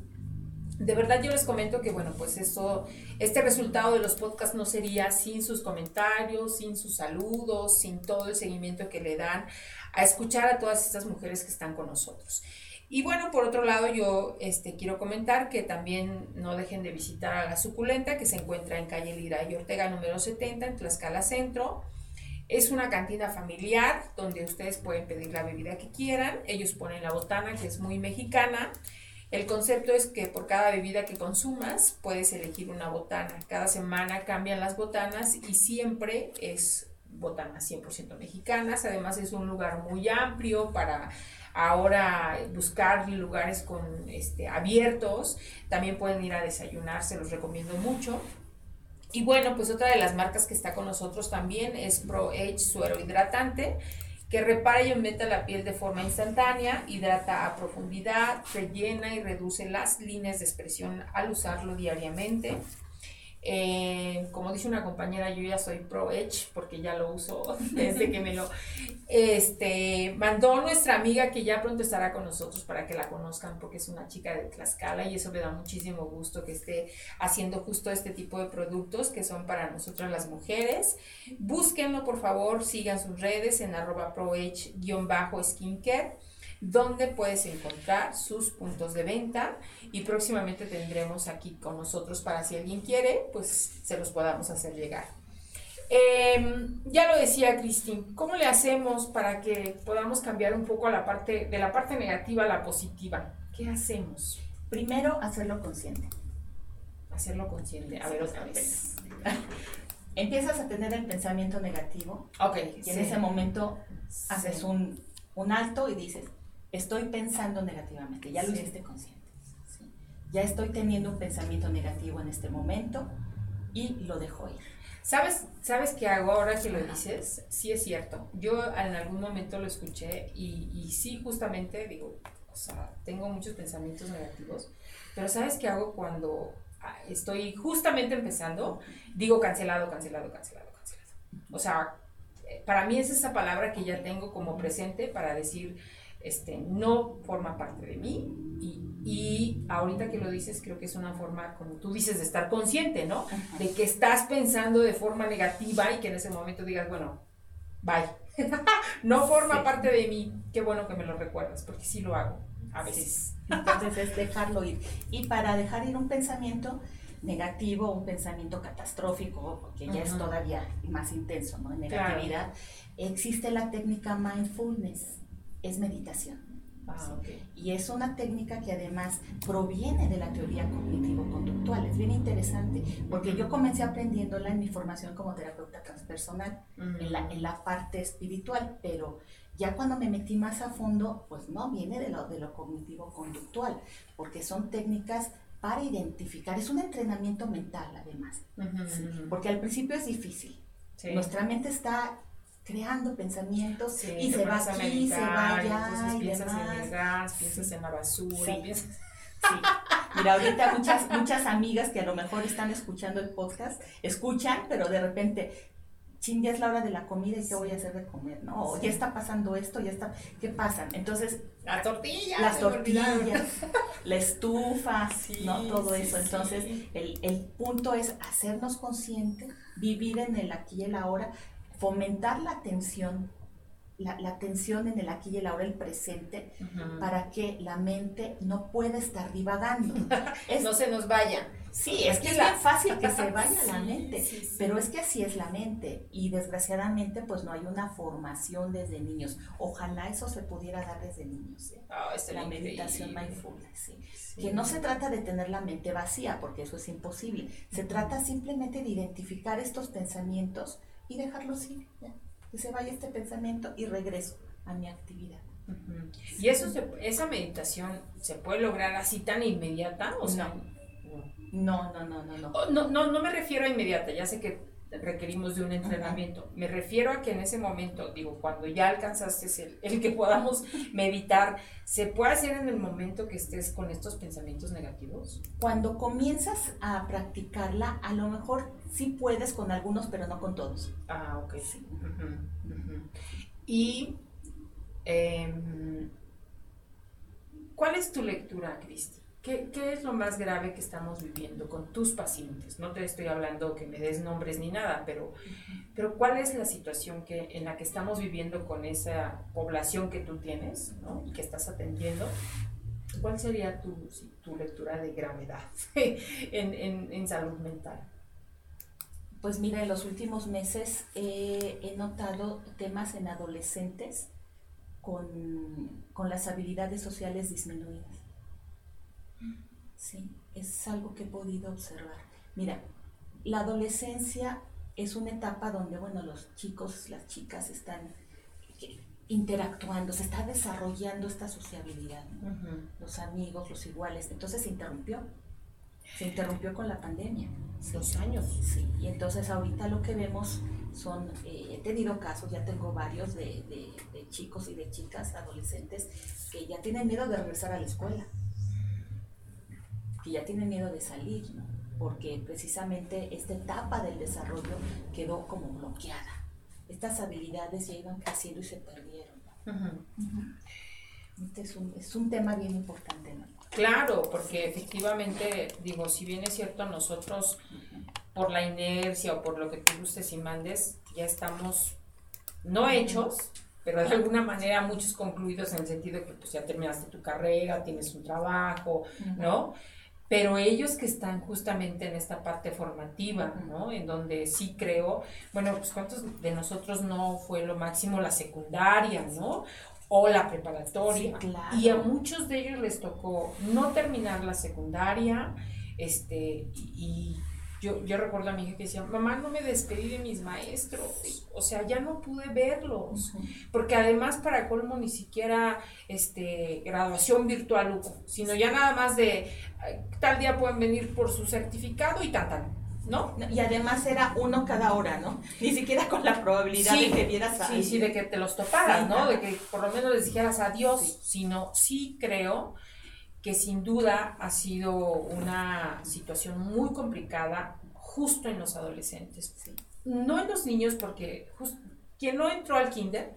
[0.78, 2.86] de verdad yo les comento que, bueno, pues esto,
[3.18, 8.28] este resultado de los podcasts no sería sin sus comentarios, sin sus saludos, sin todo
[8.28, 9.46] el seguimiento que le dan
[9.92, 12.42] a escuchar a todas estas mujeres que están con nosotros.
[12.88, 17.34] Y bueno, por otro lado, yo este, quiero comentar que también no dejen de visitar
[17.34, 21.22] a La Suculenta, que se encuentra en calle Lira y Ortega número 70, en Tlaxcala
[21.22, 21.82] Centro.
[22.48, 26.38] Es una cantina familiar donde ustedes pueden pedir la bebida que quieran.
[26.46, 28.72] Ellos ponen la botana, que es muy mexicana.
[29.30, 33.38] El concepto es que por cada bebida que consumas puedes elegir una botana.
[33.48, 38.84] Cada semana cambian las botanas y siempre es botanas 100% mexicanas.
[38.84, 41.10] Además es un lugar muy amplio para
[41.54, 45.38] ahora buscar lugares con este, abiertos.
[45.68, 48.20] También pueden ir a desayunar, se los recomiendo mucho.
[49.10, 52.58] Y bueno, pues otra de las marcas que está con nosotros también es Pro Age
[52.58, 53.78] Suero Hidratante
[54.40, 60.00] repara y aumenta la piel de forma instantánea, hidrata a profundidad, rellena y reduce las
[60.00, 62.56] líneas de expresión al usarlo diariamente.
[63.48, 68.10] Eh, como dice una compañera, yo ya soy pro Edge porque ya lo uso desde
[68.10, 68.50] que me lo
[69.06, 73.76] este, mandó nuestra amiga que ya pronto estará con nosotros para que la conozcan porque
[73.76, 77.92] es una chica de Tlaxcala y eso me da muchísimo gusto que esté haciendo justo
[77.92, 80.96] este tipo de productos que son para nosotras las mujeres.
[81.38, 86.16] Búsquenlo por favor, sigan sus redes en arroba proedge-skincare
[86.60, 89.56] donde puedes encontrar sus puntos de venta
[89.92, 94.74] y próximamente tendremos aquí con nosotros para si alguien quiere, pues se los podamos hacer
[94.74, 95.06] llegar.
[95.88, 100.90] Em, ya lo decía Cristín, ¿cómo le hacemos para que podamos cambiar un poco a
[100.90, 103.34] la parte, de la parte negativa a la positiva?
[103.56, 104.40] ¿Qué hacemos?
[104.68, 106.08] Primero, hacerlo consciente.
[107.12, 108.00] Hacerlo consciente.
[108.02, 108.96] A ver, otra vez.
[110.16, 112.30] Empiezas a tener el pensamiento negativo.
[112.40, 112.56] Ok.
[112.84, 113.78] Y en ese momento
[114.28, 115.00] haces un,
[115.34, 116.24] un alto y dices,
[116.72, 119.16] estoy pensando negativamente, ya lo hiciste consciente.
[120.32, 123.08] Ya estoy teniendo un pensamiento negativo en este momento
[123.72, 124.76] y lo dejo ir.
[125.02, 127.44] ¿Sabes, ¿Sabes qué hago ahora que lo dices?
[127.48, 128.28] Sí es cierto.
[128.32, 132.18] Yo en algún momento lo escuché y, y sí justamente digo,
[132.52, 134.70] o sea, tengo muchos pensamientos negativos,
[135.14, 138.80] pero ¿sabes qué hago cuando ah, estoy justamente empezando?
[139.14, 141.10] Digo cancelado, cancelado, cancelado, cancelado.
[141.52, 141.94] O sea,
[142.48, 145.78] eh, para mí es esa palabra que ya tengo como presente para decir,
[146.26, 148.28] este, no forma parte de mí
[148.60, 152.24] y, y, ahorita que lo dices creo que es una forma, como tú dices, de
[152.24, 153.26] estar consciente, ¿no?
[153.58, 157.20] De que estás pensando de forma negativa y que en ese momento digas, bueno,
[157.82, 158.08] bye.
[159.04, 160.32] no forma parte de mí.
[160.52, 162.38] Qué bueno que me lo recuerdas, porque sí lo hago
[162.72, 163.34] a veces.
[163.48, 164.80] Entonces es dejarlo ir.
[165.12, 166.80] Y para dejar ir un pensamiento
[167.22, 171.72] negativo, un pensamiento catastrófico, porque ya es todavía más intenso, ¿no?
[171.72, 172.52] En negatividad,
[172.96, 175.15] existe la técnica mindfulness
[175.68, 176.56] es meditación.
[176.88, 177.16] Ah,
[177.56, 181.84] y es una técnica que además proviene de la teoría cognitivo-conductual.
[181.86, 187.30] Es bien interesante, porque yo comencé aprendiéndola en mi formación como terapeuta transpersonal, en, la,
[187.30, 189.18] en la parte espiritual, pero
[189.56, 193.80] ya cuando me metí más a fondo, pues no, viene de lo, de lo cognitivo-conductual,
[194.16, 198.42] porque son técnicas para identificar, es un entrenamiento mental además,
[199.28, 200.62] porque al principio es difícil.
[201.12, 202.20] Nuestra mente está
[202.66, 206.14] creando pensamientos y se va aquí, se va allá.
[206.14, 208.54] Y piensas en el gas, piensas en la basura.
[208.54, 208.60] Sí.
[208.62, 208.88] Piensas...
[209.36, 209.54] Sí.
[210.16, 214.88] Mira, ahorita muchas, muchas amigas que a lo mejor están escuchando el podcast, escuchan, pero
[214.88, 215.70] de repente,
[216.20, 218.42] ching, ya es la hora de la comida y qué voy a hacer de comer,
[218.42, 218.80] ¿no?
[218.80, 220.88] ya está pasando esto, ya está, ¿qué pasa?
[220.94, 223.42] Entonces, la tortilla, las tortillas,
[224.04, 225.10] la estufa,
[225.44, 225.62] ¿no?
[225.64, 226.16] Todo eso.
[226.16, 231.30] Entonces, el, el punto es hacernos conscientes, vivir en el aquí y el ahora,
[231.78, 233.30] fomentar la atención,
[233.98, 236.52] la, la, atención en el aquí y el ahora, el presente,
[237.00, 239.94] para que la mente no pueda estar divagando.
[240.62, 241.48] no se nos vaya.
[241.76, 244.24] Sí, es que es bien fácil que se vaya la mente,
[244.56, 248.98] pero es que así es la mente y desgraciadamente pues no hay una formación desde
[248.98, 249.36] niños.
[249.58, 251.72] Ojalá eso se pudiera dar desde niños.
[251.72, 251.82] ¿eh?
[251.90, 253.92] Ah, la meditación mindfulness,
[254.36, 257.50] que no se trata de tener la mente vacía, porque eso es imposible.
[257.70, 261.86] Se trata simplemente de identificar estos pensamientos y dejarlo ir,
[262.50, 265.40] que se vaya este pensamiento y regreso a mi actividad.
[266.38, 270.16] ¿Y eso esa meditación se puede lograr así tan inmediata?
[270.20, 270.54] O no,
[271.52, 272.52] No, no, no, no, no.
[272.52, 276.50] Oh, no, no, no me refiero a inmediata, ya sé que requerimos de un entrenamiento.
[276.54, 280.64] Me refiero a que en ese momento, digo, cuando ya alcanzaste el, el, que podamos
[280.92, 285.42] meditar, ¿se puede hacer en el momento que estés con estos pensamientos negativos?
[285.58, 290.92] Cuando comienzas a practicarla, a lo mejor sí puedes con algunos, pero no con todos.
[291.08, 291.54] Ah, ok.
[291.58, 291.86] Sí.
[293.66, 294.16] Y,
[295.04, 296.10] em,
[297.74, 299.20] ¿cuál es tu lectura, Cristi?
[299.46, 302.80] ¿Qué, es lo más grave que estamos viviendo con tus pacientes?
[302.80, 305.34] No te estoy hablando que me des nombres ni nada, pero,
[305.94, 310.18] pero ¿cuál es la situación que, en la que estamos viviendo con esa población que
[310.18, 311.22] tú tienes ¿no?
[311.28, 312.26] y que estás atendiendo?
[313.20, 313.94] ¿Cuál sería tu,
[314.42, 315.62] tu lectura de gravedad
[315.94, 318.00] en, en, en, salud mental?
[319.46, 324.26] Pues mira, en los últimos meses he notado temas en adolescentes
[325.00, 328.10] con, con las habilidades sociales disminuidas
[329.94, 332.16] Sí, es algo que he podido observar.
[332.56, 332.82] Mira,
[333.44, 334.62] la adolescencia
[334.96, 338.16] es una etapa donde, bueno, los chicos, las chicas están
[339.28, 342.24] interactuando, se está desarrollando esta sociabilidad,
[342.98, 344.28] los amigos, los iguales.
[344.32, 345.20] Entonces se interrumpió,
[346.16, 347.48] se interrumpió con la pandemia.
[347.92, 348.44] Los años.
[348.62, 353.34] Sí, y entonces ahorita lo que vemos son, eh, he tenido casos, ya tengo varios
[353.34, 353.62] de,
[354.12, 356.08] de chicos y de chicas adolescentes
[356.50, 358.26] que ya tienen miedo de regresar a la escuela
[360.26, 361.64] que ya tienen miedo de salir, ¿no?
[362.00, 364.76] porque precisamente esta etapa del desarrollo
[365.14, 366.44] quedó como bloqueada.
[366.88, 369.36] Estas habilidades ya iban creciendo y se perdieron.
[371.40, 373.34] Este es un, es un, tema bien importante.
[373.34, 373.46] ¿no?
[373.70, 377.58] Claro, porque efectivamente, digo, si bien es cierto, nosotros
[378.32, 381.96] por la inercia o por lo que tú gustes y mandes, ya estamos
[382.64, 383.50] no hechos,
[383.84, 387.22] pero de alguna manera muchos concluidos en el sentido de que pues ya terminaste tu
[387.22, 389.04] carrera, tienes un trabajo,
[389.36, 389.74] ¿no?
[390.28, 393.92] pero ellos que están justamente en esta parte formativa, ¿no?
[393.92, 399.22] En donde sí creo, bueno, pues cuántos de nosotros no fue lo máximo la secundaria,
[399.22, 399.64] ¿no?
[400.08, 401.38] O la preparatoria.
[401.72, 405.54] Y a muchos de ellos les tocó no terminar la secundaria,
[405.98, 407.36] este, y
[407.80, 411.22] yo, yo recuerdo a mi hija que decía, mamá, no me despedí de mis maestros,
[411.54, 413.32] o sea, ya no pude verlos,
[413.70, 419.50] porque además para colmo ni siquiera este, graduación virtual hubo, sino ya nada más de
[420.20, 422.85] tal día pueden venir por su certificado y tal, tal.
[423.06, 423.36] ¿No?
[423.50, 425.40] Y además era uno cada hora, ¿no?
[425.60, 428.56] Ni siquiera con la probabilidad de que vieras a Sí, sí, de que te los
[428.56, 429.28] toparas, ¿no?
[429.28, 432.74] De que por lo menos les dijeras adiós, sino sí creo
[433.42, 439.54] que sin duda ha sido una situación muy complicada justo en los adolescentes.
[440.04, 441.48] No en los niños, porque
[442.18, 443.34] quien no entró al kinder,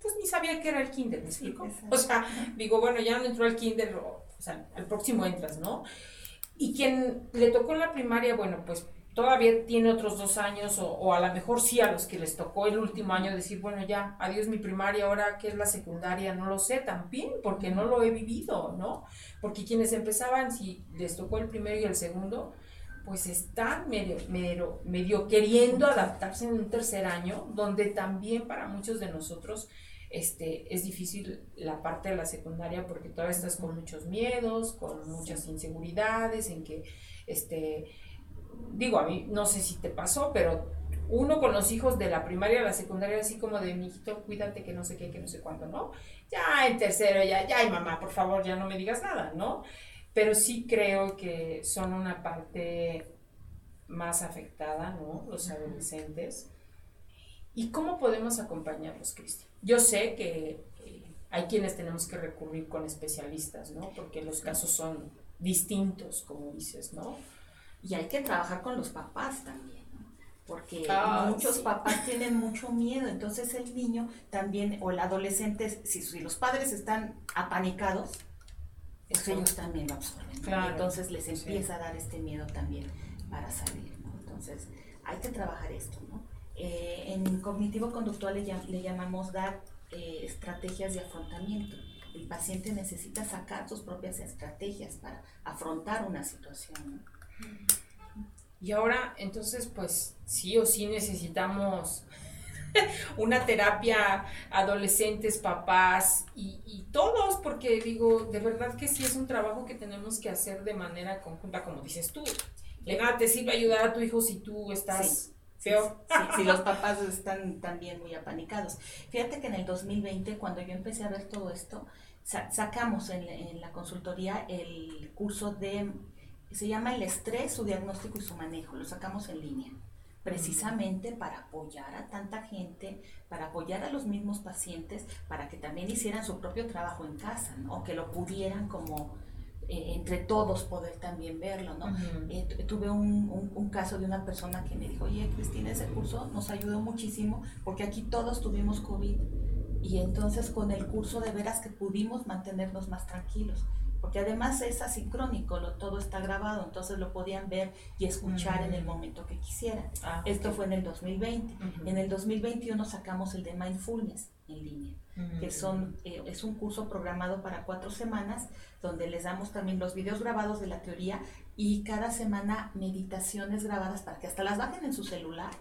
[0.00, 1.68] pues ni sabía que era el kinder, ¿me explico?
[1.90, 5.84] o sea, digo, bueno, ya no entró al kinder, o, sea, al próximo entras, ¿no?
[6.56, 10.90] Y quien le tocó en la primaria, bueno, pues todavía tiene otros dos años o,
[10.90, 13.84] o, a lo mejor sí a los que les tocó el último año decir, bueno,
[13.86, 17.84] ya, adiós mi primaria, ahora qué es la secundaria, no lo sé también, porque no
[17.84, 19.04] lo he vivido, ¿no?
[19.40, 22.54] Porque quienes empezaban, si les tocó el primero y el segundo,
[23.04, 29.00] pues están medio, medio, medio queriendo adaptarse en un tercer año, donde también para muchos
[29.00, 29.68] de nosotros
[30.12, 35.10] este, es difícil la parte de la secundaria porque todavía estás con muchos miedos, con
[35.10, 36.82] muchas inseguridades, en que,
[37.26, 37.86] este,
[38.72, 40.70] digo, a mí no sé si te pasó, pero
[41.08, 44.22] uno con los hijos de la primaria a la secundaria, así como de mi hijito,
[44.22, 45.92] cuídate que no sé qué, que no sé cuándo, ¿no?
[46.30, 49.62] Ya en tercero, ya, ya, y mamá, por favor, ya no me digas nada, ¿no?
[50.14, 53.14] Pero sí creo que son una parte
[53.88, 55.26] más afectada, ¿no?
[55.28, 56.50] Los adolescentes.
[57.54, 59.44] ¿Y cómo podemos acompañarlos, Cristi?
[59.60, 60.64] Yo sé que
[61.30, 63.90] hay quienes tenemos que recurrir con especialistas, ¿no?
[63.94, 67.16] Porque los casos son distintos, como dices, ¿no?
[67.82, 69.72] Y hay que trabajar con los papás también
[70.46, 76.20] porque ah, muchos papás tienen mucho miedo, entonces el niño también, o el adolescente, si,
[76.20, 78.18] los padres están apanicados,
[79.08, 80.30] pues ellos también lo absorben.
[80.70, 82.86] Entonces les empieza a dar este miedo también
[83.30, 84.12] para salir, ¿no?
[84.18, 84.68] Entonces
[85.04, 86.22] hay que trabajar esto, ¿no?
[86.54, 91.76] Eh, en cognitivo-conductual le, llamamos dar eh, estrategias de afrontamiento.
[92.14, 97.02] El paciente necesita sacar sus propias estrategias para afrontar una situación,
[98.62, 102.04] y ahora, entonces, pues sí o sí necesitamos
[103.16, 109.64] una terapia adolescentes, papás y, todos, porque digo, de verdad que sí es un trabajo
[109.64, 112.22] que tenemos que hacer de manera conjunta, como dices tú.
[112.82, 116.04] De nada te sirve ayudar a tu hijo si tú estás feo.
[116.36, 118.76] si los papás están también muy apanicados.
[119.10, 121.86] Fíjate que en el 2020, cuando yo empecé a ver todo esto,
[122.22, 125.90] sacamos en, en la consultoría el curso de
[126.52, 128.76] Se llama el estrés, su diagnóstico y su manejo.
[128.76, 129.72] Lo sacamos en línea
[130.22, 135.90] precisamente para apoyar a tanta gente, para apoyar a los mismos pacientes, para que también
[135.90, 137.82] hicieran su propio trabajo en casa, ¿no?
[137.82, 139.14] Que lo pudieran como
[139.68, 141.96] eh, entre todos poder también verlo, ¿no?
[142.28, 146.28] Eh, tuve un, un, caso de una persona que me dijo, oye, Cristina, ese curso
[146.32, 149.18] nos ayudó muchísimo porque aquí todos tuvimos COVID
[149.82, 153.64] y entonces con el curso de veras que pudimos mantenernos más tranquilos
[154.02, 158.74] porque además es asincrónico, lo, todo está grabado, entonces lo podían ver y escuchar en
[158.74, 159.88] el momento que quisieran.
[160.02, 161.56] Ah, Esto fue en el 2020.
[161.86, 164.94] En el 2021 sacamos el de Mindfulness en línea,
[165.38, 168.48] que son, eh, es un curso programado para cuatro semanas,
[168.82, 171.22] donde les damos también los videos grabados de la teoría
[171.56, 175.52] y cada semana meditaciones grabadas para que hasta las bajen en su celular.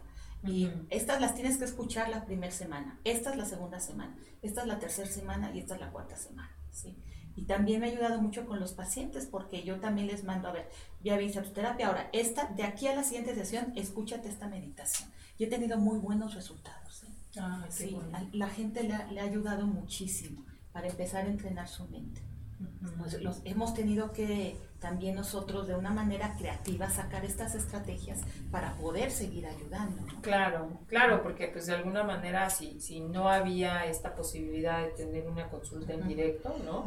[0.43, 4.61] Y estas las tienes que escuchar la primera semana, esta es la segunda semana, esta
[4.61, 6.49] es la tercera semana y esta es la cuarta semana.
[6.71, 6.97] ¿sí?
[7.35, 10.51] Y también me ha ayudado mucho con los pacientes porque yo también les mando, a
[10.51, 10.69] ver,
[11.01, 15.09] ya viste tu terapia, ahora esta, de aquí a la siguiente sesión, escúchate esta meditación.
[15.37, 17.03] Y he tenido muy buenos resultados.
[17.03, 17.07] ¿eh?
[17.39, 17.97] Ah, sí,
[18.33, 22.21] la gente le ha, ayudado muchísimo para empezar a entrenar su mente.
[22.97, 28.73] Pues los, hemos tenido que también nosotros de una manera creativa sacar estas estrategias para
[28.77, 30.03] poder seguir ayudando.
[30.21, 35.27] Claro, claro, porque pues de alguna manera si, si no había esta posibilidad de tener
[35.27, 36.85] una consulta en directo, ¿no?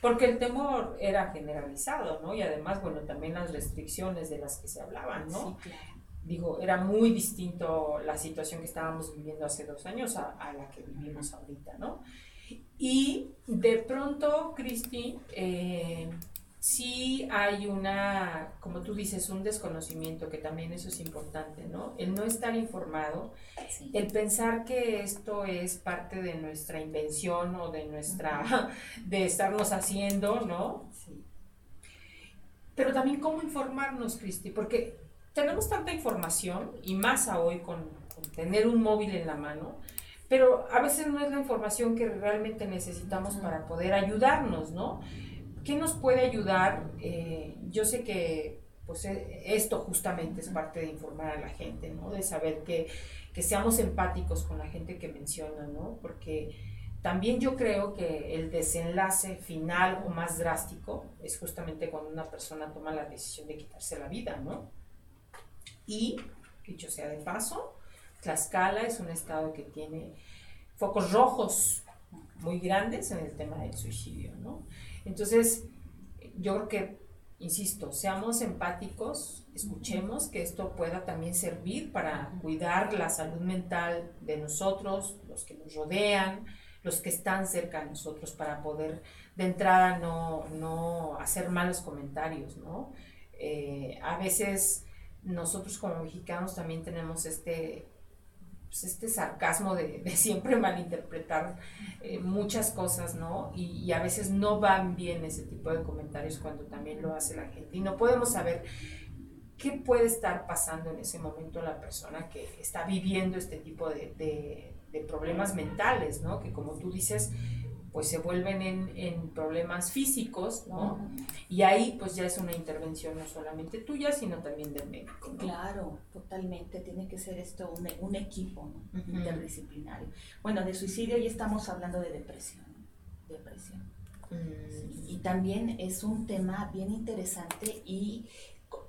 [0.00, 2.34] Porque el temor era generalizado, ¿no?
[2.34, 5.58] Y además, bueno, también las restricciones de las que se hablaban, ¿no?
[5.62, 5.96] Sí, claro.
[6.22, 10.68] Digo, era muy distinto la situación que estábamos viviendo hace dos años a, a la
[10.70, 12.02] que vivimos ahorita, ¿no?
[12.78, 16.10] Y de pronto, Cristi, eh,
[16.66, 21.94] sí hay una, como tú dices, un desconocimiento, que también eso es importante, ¿no?
[21.96, 23.32] El no estar informado,
[23.92, 28.70] el pensar que esto es parte de nuestra invención o de nuestra,
[29.06, 30.90] de estarnos haciendo, ¿no?
[31.04, 31.22] Sí.
[32.74, 34.96] Pero también cómo informarnos, Cristi, porque
[35.32, 37.88] tenemos tanta información, y más a hoy con
[38.34, 39.76] tener un móvil en la mano,
[40.28, 45.00] pero a veces no es la información que realmente necesitamos para poder ayudarnos, ¿no?
[45.64, 46.90] ¿Qué nos puede ayudar?
[47.00, 51.90] Eh, yo sé que pues e, esto justamente es parte de informar a la gente,
[51.90, 52.10] ¿no?
[52.10, 52.86] De saber que,
[53.32, 55.98] que seamos empáticos con la gente que menciona, ¿no?
[56.00, 56.56] Porque
[57.02, 62.72] también yo creo que el desenlace final o más drástico es justamente cuando una persona
[62.72, 64.70] toma la decisión de quitarse la vida, ¿no?
[65.86, 66.16] Y,
[66.66, 67.75] dicho sea de paso,
[68.26, 70.16] Tlaxcala es un estado que tiene
[70.74, 71.84] focos rojos
[72.40, 74.66] muy grandes en el tema del suicidio, ¿no?
[75.04, 75.64] Entonces,
[76.36, 77.06] yo creo que,
[77.38, 84.38] insisto, seamos empáticos, escuchemos que esto pueda también servir para cuidar la salud mental de
[84.38, 86.46] nosotros, los que nos rodean,
[86.82, 89.04] los que están cerca de nosotros, para poder
[89.36, 92.92] de entrada no, no hacer malos comentarios, ¿no?
[93.38, 94.84] Eh, a veces
[95.22, 97.86] nosotros como mexicanos también tenemos este
[98.80, 101.56] pues, este sarcasmo de, siempre malinterpretar
[102.02, 103.50] eh, muchas cosas, ¿no?
[103.54, 107.48] Y, a veces no van bien ese tipo de comentarios cuando también lo hace la
[107.48, 107.74] gente.
[107.76, 108.64] Y no podemos saber
[109.56, 114.74] qué puede estar pasando en ese momento la persona que está viviendo este tipo de,
[114.92, 116.40] de problemas mentales, ¿no?
[116.40, 117.32] Que como tú dices,
[117.96, 118.60] pues se vuelven
[118.94, 120.98] en, problemas físicos, ¿no?
[121.48, 125.34] Y ahí pues ya es una intervención no solamente tuya, sino también del médico.
[125.38, 127.72] Claro, totalmente, tiene que ser esto
[128.02, 130.08] un, equipo interdisciplinario.
[130.42, 132.66] Bueno, de suicidio ya estamos hablando de depresión,
[133.30, 133.90] depresión.
[134.28, 135.08] Mm.
[135.08, 138.28] y también es un tema bien interesante y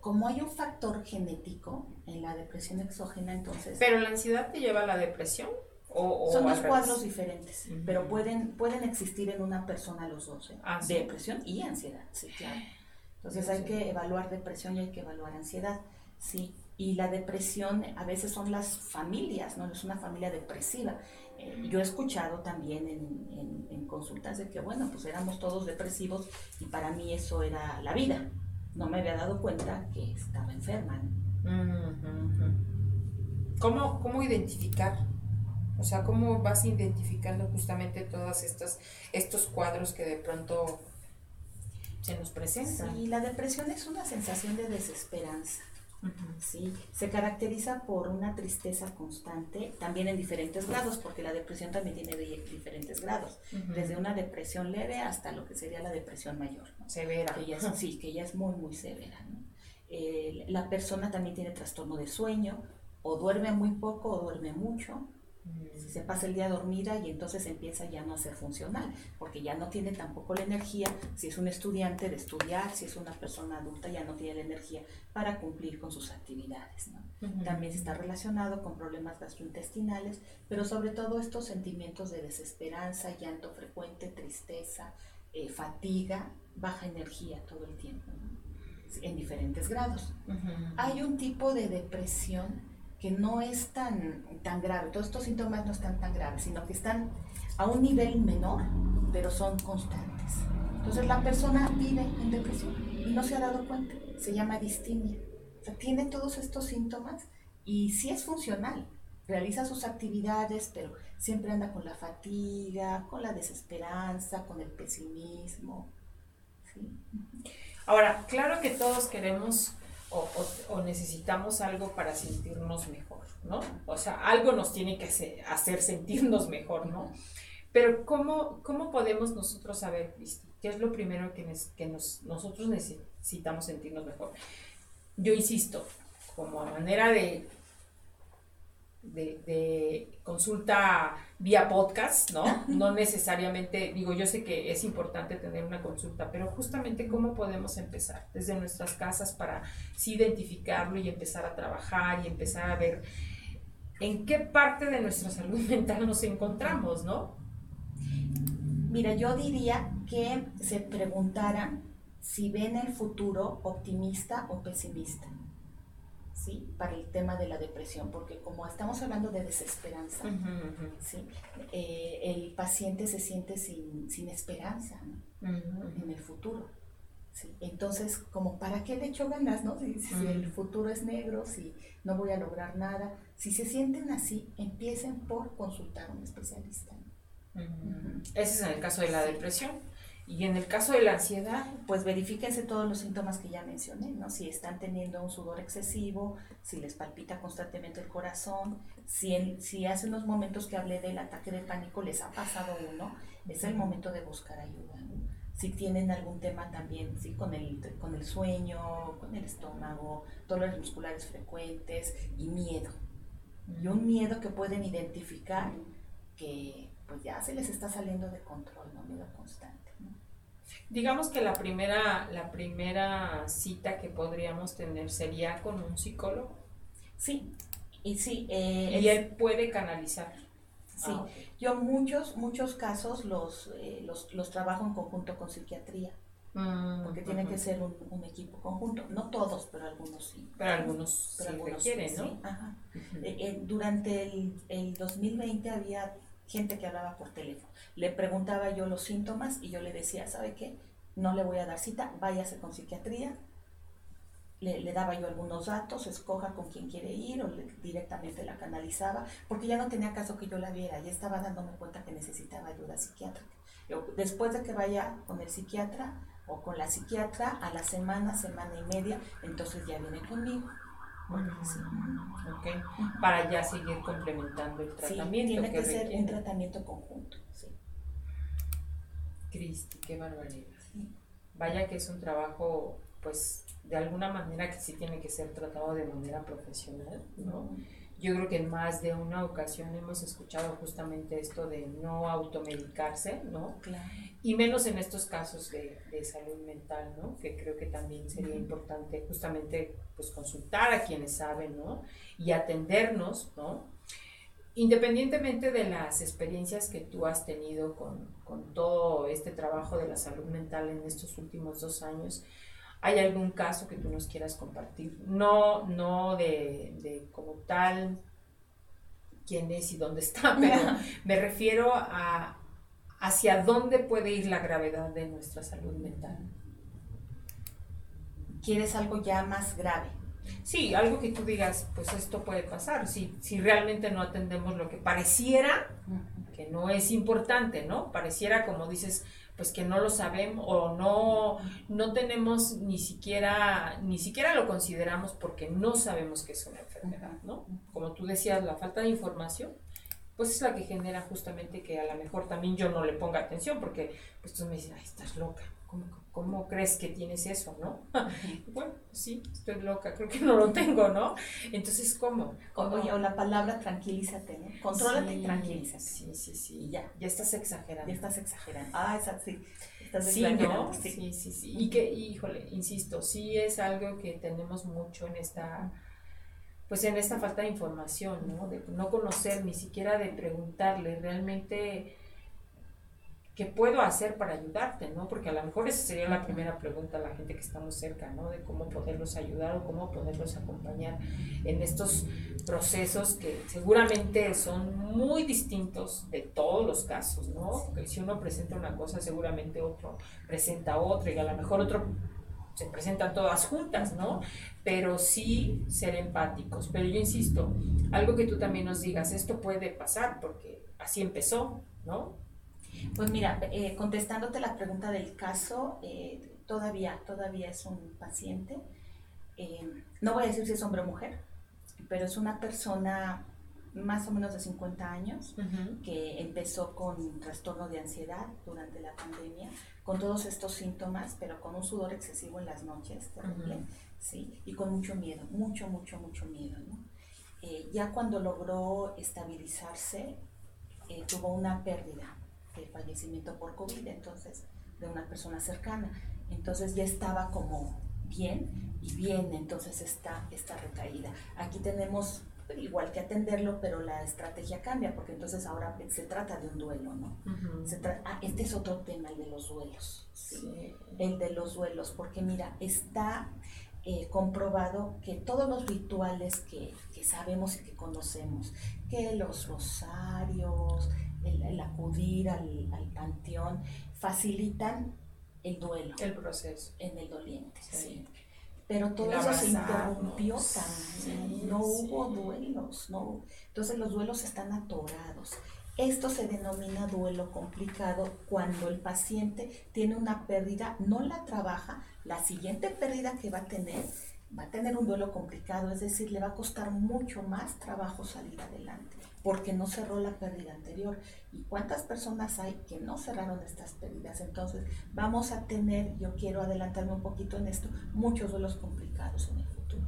[0.02, 3.78] como hay un factor genético en la depresión exógena, entonces...
[3.80, 5.48] Pero la ansiedad te lleva a la depresión.
[5.94, 10.60] Son dos cuadros diferentes, pero pueden, pueden existir en una persona los dos, ¿eh?
[10.64, 12.60] ah, depresión y ansiedad, sí, claro.
[13.18, 15.80] Entonces hay que evaluar depresión y hay que evaluar ansiedad,
[16.20, 16.56] sí.
[16.78, 19.66] Y la depresión a veces son las familias, ¿no?
[19.66, 21.00] Es una familia depresiva.
[21.40, 26.30] Eh, yo he escuchado también en, en, consultas de que, bueno, pues éramos todos depresivos
[26.60, 28.30] y para mí eso era la vida.
[28.76, 31.02] No me había dado cuenta que estaba enferma.
[33.60, 35.00] ¿Cómo, ¿Cómo identificar
[35.78, 38.78] o sea, ¿cómo vas identificando justamente todos estos,
[39.14, 40.80] estos cuadros que de pronto
[42.02, 42.96] se nos presentan?
[42.96, 45.62] Sí, la depresión es una sensación de desesperanza.
[46.40, 51.96] Sí, se caracteriza por una tristeza constante, también en diferentes grados, porque la depresión también
[51.96, 53.40] tiene diferentes grados,
[53.76, 56.68] desde una depresión leve hasta lo que sería la depresión mayor.
[56.88, 57.36] Severa.
[57.76, 59.18] sí, que ya es muy, muy severa.
[59.90, 62.62] Eh, la persona también tiene trastorno de sueño,
[63.02, 65.08] o duerme muy poco o duerme mucho,
[65.76, 69.42] Si se pasa el día dormida y entonces empieza ya no a ser funcional, porque
[69.42, 73.12] ya no tiene tampoco la energía, si es un estudiante de estudiar, si es una
[73.12, 74.84] persona adulta ya no tiene la energía
[75.14, 76.90] para cumplir con sus actividades.
[77.44, 84.08] También está relacionado con problemas gastrointestinales, pero sobre todo estos sentimientos de desesperanza, llanto frecuente,
[84.08, 84.94] tristeza,
[85.34, 88.12] eh, fatiga, baja energía todo el tiempo,
[89.02, 90.14] en diferentes grados.
[90.78, 95.72] Hay un tipo de depresión que no es tan, tan grave, todos estos síntomas no
[95.72, 97.12] están tan graves, sino que están
[97.58, 98.64] a un nivel menor,
[99.12, 100.34] pero son constantes.
[100.78, 105.18] Entonces la persona vive en depresión y no se ha dado cuenta, se llama distimia.
[105.62, 107.24] O sea, tiene todos estos síntomas
[107.66, 108.88] y sí es funcional,
[109.28, 115.90] realiza sus actividades, pero siempre anda con la fatiga, con la desesperanza, con el pesimismo.
[117.86, 119.74] Ahora, claro que todos queremos
[120.10, 123.62] o, necesitamos algo para sentirnos mejor, ¿no?
[123.86, 125.06] O sea, algo nos tiene que
[125.48, 127.12] hacer, sentirnos mejor, ¿no?
[127.72, 130.16] Pero ¿cómo, cómo podemos nosotros saber?
[130.62, 131.46] ¿Qué es lo primero que,
[131.76, 134.34] que nos, nosotros necesitamos sentirnos mejor?
[135.18, 135.86] Yo insisto,
[136.36, 137.48] como manera de
[139.14, 142.44] de, consulta vía podcast, ¿no?
[142.68, 147.78] No necesariamente, digo, yo sé que es importante tener una consulta, pero justamente cómo podemos
[147.78, 149.64] empezar desde nuestras casas para
[149.96, 153.04] sí identificarlo y empezar a trabajar y empezar a ver
[154.00, 157.36] en qué parte de nuestra salud mental nos encontramos, ¿no?
[158.90, 161.84] Mira, yo diría que se preguntaran
[162.20, 165.28] si ven el futuro optimista o pesimista.
[166.48, 166.74] ¿Sí?
[166.78, 170.24] para el tema de la depresión, porque como estamos hablando de desesperanza,
[171.02, 171.28] ¿sí?
[171.74, 174.98] Eh, el paciente se siente sin, sin esperanza
[175.42, 176.70] en el futuro.
[177.34, 177.54] ¿sí?
[177.60, 179.78] Entonces, como para qué le echo ganas, ¿no?
[179.78, 181.74] Si, el futuro es negro, si
[182.06, 186.96] no voy a lograr nada, si se sienten así, empiecen por consultar a un especialista.
[188.36, 189.72] Ese es en el caso de la depresión.
[190.28, 194.12] Y en el caso de la ansiedad, pues verifíquense todos los síntomas que ya mencioné,
[194.12, 194.30] ¿no?
[194.30, 200.08] Si están teniendo un sudor excesivo, si les palpita constantemente el corazón, si, si hace
[200.08, 203.16] unos momentos que hablé del ataque de pánico les ha pasado uno,
[203.48, 204.96] es el momento de buscar ayuda.
[205.54, 207.34] Si tienen algún tema también, ¿sí?
[207.34, 212.92] con, el, con el sueño, con el estómago, dolores musculares frecuentes y miedo.
[213.82, 215.72] Y un miedo que pueden identificar
[216.36, 219.02] que pues ya se les está saliendo de control, ¿no?
[219.04, 219.92] Miedo constante.
[220.90, 226.56] Digamos que la primera, la primera cita que podríamos tener sería con un psicólogo.
[227.18, 227.52] Sí,
[228.04, 228.48] y sí.
[228.50, 230.34] Eh, y él puede canalizar.
[230.96, 231.26] Sí, ah,
[231.60, 236.12] yo muchos, muchos casos los, eh, los, los, trabajo en conjunto con psiquiatría.
[236.54, 239.04] Mm, porque tiene que ser un, equipo conjunto.
[239.10, 240.50] No todos, pero algunos sí.
[240.58, 242.40] Pero algunos pero algunos quieren, ¿no?
[242.42, 242.76] Ajá.
[243.22, 246.16] Eh, durante el, el 2020 había
[246.48, 247.72] gente que hablaba por teléfono.
[247.96, 250.78] Le preguntaba yo los síntomas y yo le decía, ¿sabe qué?
[251.16, 253.38] No le voy a dar cita, váyase con psiquiatría.
[254.60, 257.48] Le, daba yo algunos datos, escoja con quién quiere ir o
[257.84, 261.74] directamente la canalizaba, porque ya no tenía caso que yo la viera, ya estaba dándome
[261.74, 263.46] cuenta que necesitaba ayuda psiquiátrica.
[264.16, 268.80] después de que vaya con el psiquiatra o con la psiquiatra, a la semana, semana
[268.80, 270.68] y media, entonces ya viene conmigo.
[271.30, 272.82] Okay.
[273.22, 275.52] Para ya seguir complementando el tratamiento.
[275.52, 277.38] tiene que, ser un tratamiento conjunto.
[277.52, 277.68] Sí.
[279.52, 280.68] Cristi, qué barbaridad.
[281.56, 285.94] Vaya que es un trabajo, pues, de alguna manera que sí tiene que ser tratado
[285.96, 287.76] de manera profesional, ¿no?
[288.20, 293.44] Yo creo que en más de una ocasión hemos escuchado justamente esto de no automedicarse,
[293.44, 293.76] ¿no?
[293.82, 294.10] Claro.
[294.42, 297.38] Y menos en estos casos de, de salud mental, ¿no?
[297.38, 302.02] Que creo que también sería importante justamente pues consultar a quienes saben, ¿no?
[302.40, 303.86] Y atendernos, ¿no?
[304.74, 310.16] Independientemente de las experiencias que tú has tenido con, con todo este trabajo de la
[310.16, 312.44] salud mental en estos últimos dos años,
[313.02, 315.18] ¿Hay algún caso que tú nos quieras compartir?
[315.26, 318.20] No, no de, como tal
[319.46, 322.58] quién es y dónde está, pero me refiero a
[323.20, 326.38] hacia dónde puede ir la gravedad de nuestra salud mental.
[328.64, 330.10] ¿Quieres algo ya más grave?
[330.64, 334.88] Sí, algo que tú digas, pues esto puede pasar, si, si realmente no atendemos lo
[334.88, 335.88] que pareciera,
[336.56, 338.12] que no es importante, ¿no?
[338.12, 339.26] Pareciera, como dices,
[339.58, 341.58] pues que no lo sabemos o no,
[341.90, 347.32] no tenemos ni siquiera, ni siquiera lo consideramos porque no sabemos que es una enfermedad,
[347.44, 347.66] ¿no?
[347.92, 349.74] Como tú decías, la falta de información,
[350.38, 353.40] pues es la que genera justamente que a lo mejor también yo no le ponga
[353.40, 355.64] atención porque pues tú me dices, ay, estás loca,
[356.32, 358.08] ¿cómo, crees que tienes eso, no?
[358.68, 361.36] bueno, sí, estoy loca, creo que no lo tengo, ¿no?
[361.72, 362.56] Entonces, ¿cómo?
[362.76, 364.68] Oye, o la palabra tranquilízate, ¿no?
[364.82, 366.04] Contrólate y tranquilízate.
[366.04, 368.08] Sí, sí, sí, ya, ya estás exagerando.
[368.08, 368.90] Ya estás exagerando.
[368.94, 369.66] Ah, exacto, sí.
[370.22, 370.94] sí, ¿no?
[370.94, 371.10] Sí.
[371.10, 371.76] sí, sí, sí.
[371.78, 375.92] Y que, híjole, insisto, sí es algo que tenemos mucho en esta
[376.88, 378.68] pues en esta falta de información, ¿no?
[378.68, 382.18] De no conocer, ni siquiera de preguntarle realmente
[383.58, 385.28] qué puedo hacer para ayudarte, ¿no?
[385.28, 388.32] Porque a lo mejor esa sería la primera pregunta a la gente que estamos cerca,
[388.34, 388.52] ¿no?
[388.52, 391.18] De cómo poderlos ayudar o cómo poderlos acompañar
[391.66, 392.28] en estos
[392.68, 397.92] procesos que seguramente son muy distintos de todos los casos, ¿no?
[397.96, 402.06] Que si uno presenta una cosa, seguramente otro presenta otra y a lo mejor otro
[402.76, 404.42] se presentan todas juntas, ¿no?
[404.84, 406.90] Pero sí ser empáticos.
[406.94, 407.74] Pero yo insisto,
[408.12, 412.46] algo que tú también nos digas, esto puede pasar porque así empezó, ¿no?
[413.16, 418.78] Pues mira, eh, contestándote la pregunta del caso, eh, todavía, todavía es un paciente.
[419.58, 421.40] Eh, no voy a decir si es hombre o mujer,
[422.10, 423.46] pero es una persona
[423.94, 425.56] más o menos de 50 años,
[426.04, 429.72] que empezó con trastorno de ansiedad durante la pandemia,
[430.04, 433.88] con todos estos síntomas, pero con un sudor excesivo en las noches, terrible,
[434.20, 434.62] ¿sí?
[434.66, 436.98] Y con mucho miedo, mucho, mucho, mucho miedo, ¿no?
[437.62, 440.38] Eh, ya cuando logró estabilizarse,
[441.10, 442.37] eh, tuvo una pérdida
[442.78, 444.64] de fallecimiento por COVID, entonces,
[445.00, 446.12] de una persona cercana.
[446.50, 451.32] Entonces ya estaba como bien y bien, entonces está esta recaída.
[451.58, 452.44] Aquí tenemos
[452.76, 457.14] igual que atenderlo, pero la estrategia cambia, porque entonces ahora se trata de un duelo,
[457.14, 457.38] ¿no?
[458.26, 460.94] ah, este es otro tema, el de los duelos, ¿sí?
[461.18, 463.50] el de los duelos, porque mira, está
[464.04, 468.74] eh, comprobado que todos los rituales que, que, sabemos y que conocemos,
[469.10, 471.10] que los rosarios,
[471.44, 473.84] el, acudir al, al, panteón,
[474.16, 475.14] facilitan
[475.64, 476.16] el duelo.
[476.20, 476.94] El proceso.
[477.00, 478.26] En el doliente, sí
[478.88, 483.44] pero todo eso se interrumpió también, no hubo duelos, no.
[483.68, 485.52] Entonces los duelos están atorados.
[485.98, 492.44] Esto se denomina duelo complicado cuando el paciente tiene una pérdida, no la trabaja, la
[492.46, 494.06] siguiente pérdida que va a tener
[494.58, 498.24] va a tener un duelo complicado, es decir, le va a costar mucho más trabajo
[498.24, 499.18] salir adelante
[499.48, 501.18] porque no cerró la pérdida anterior.
[501.54, 504.42] ¿Y cuántas personas hay que no cerraron estas pérdidas?
[504.42, 504.84] Entonces,
[505.14, 509.66] vamos a tener, yo quiero adelantarme un poquito en esto, muchos duelos complicados en el
[509.68, 510.06] futuro.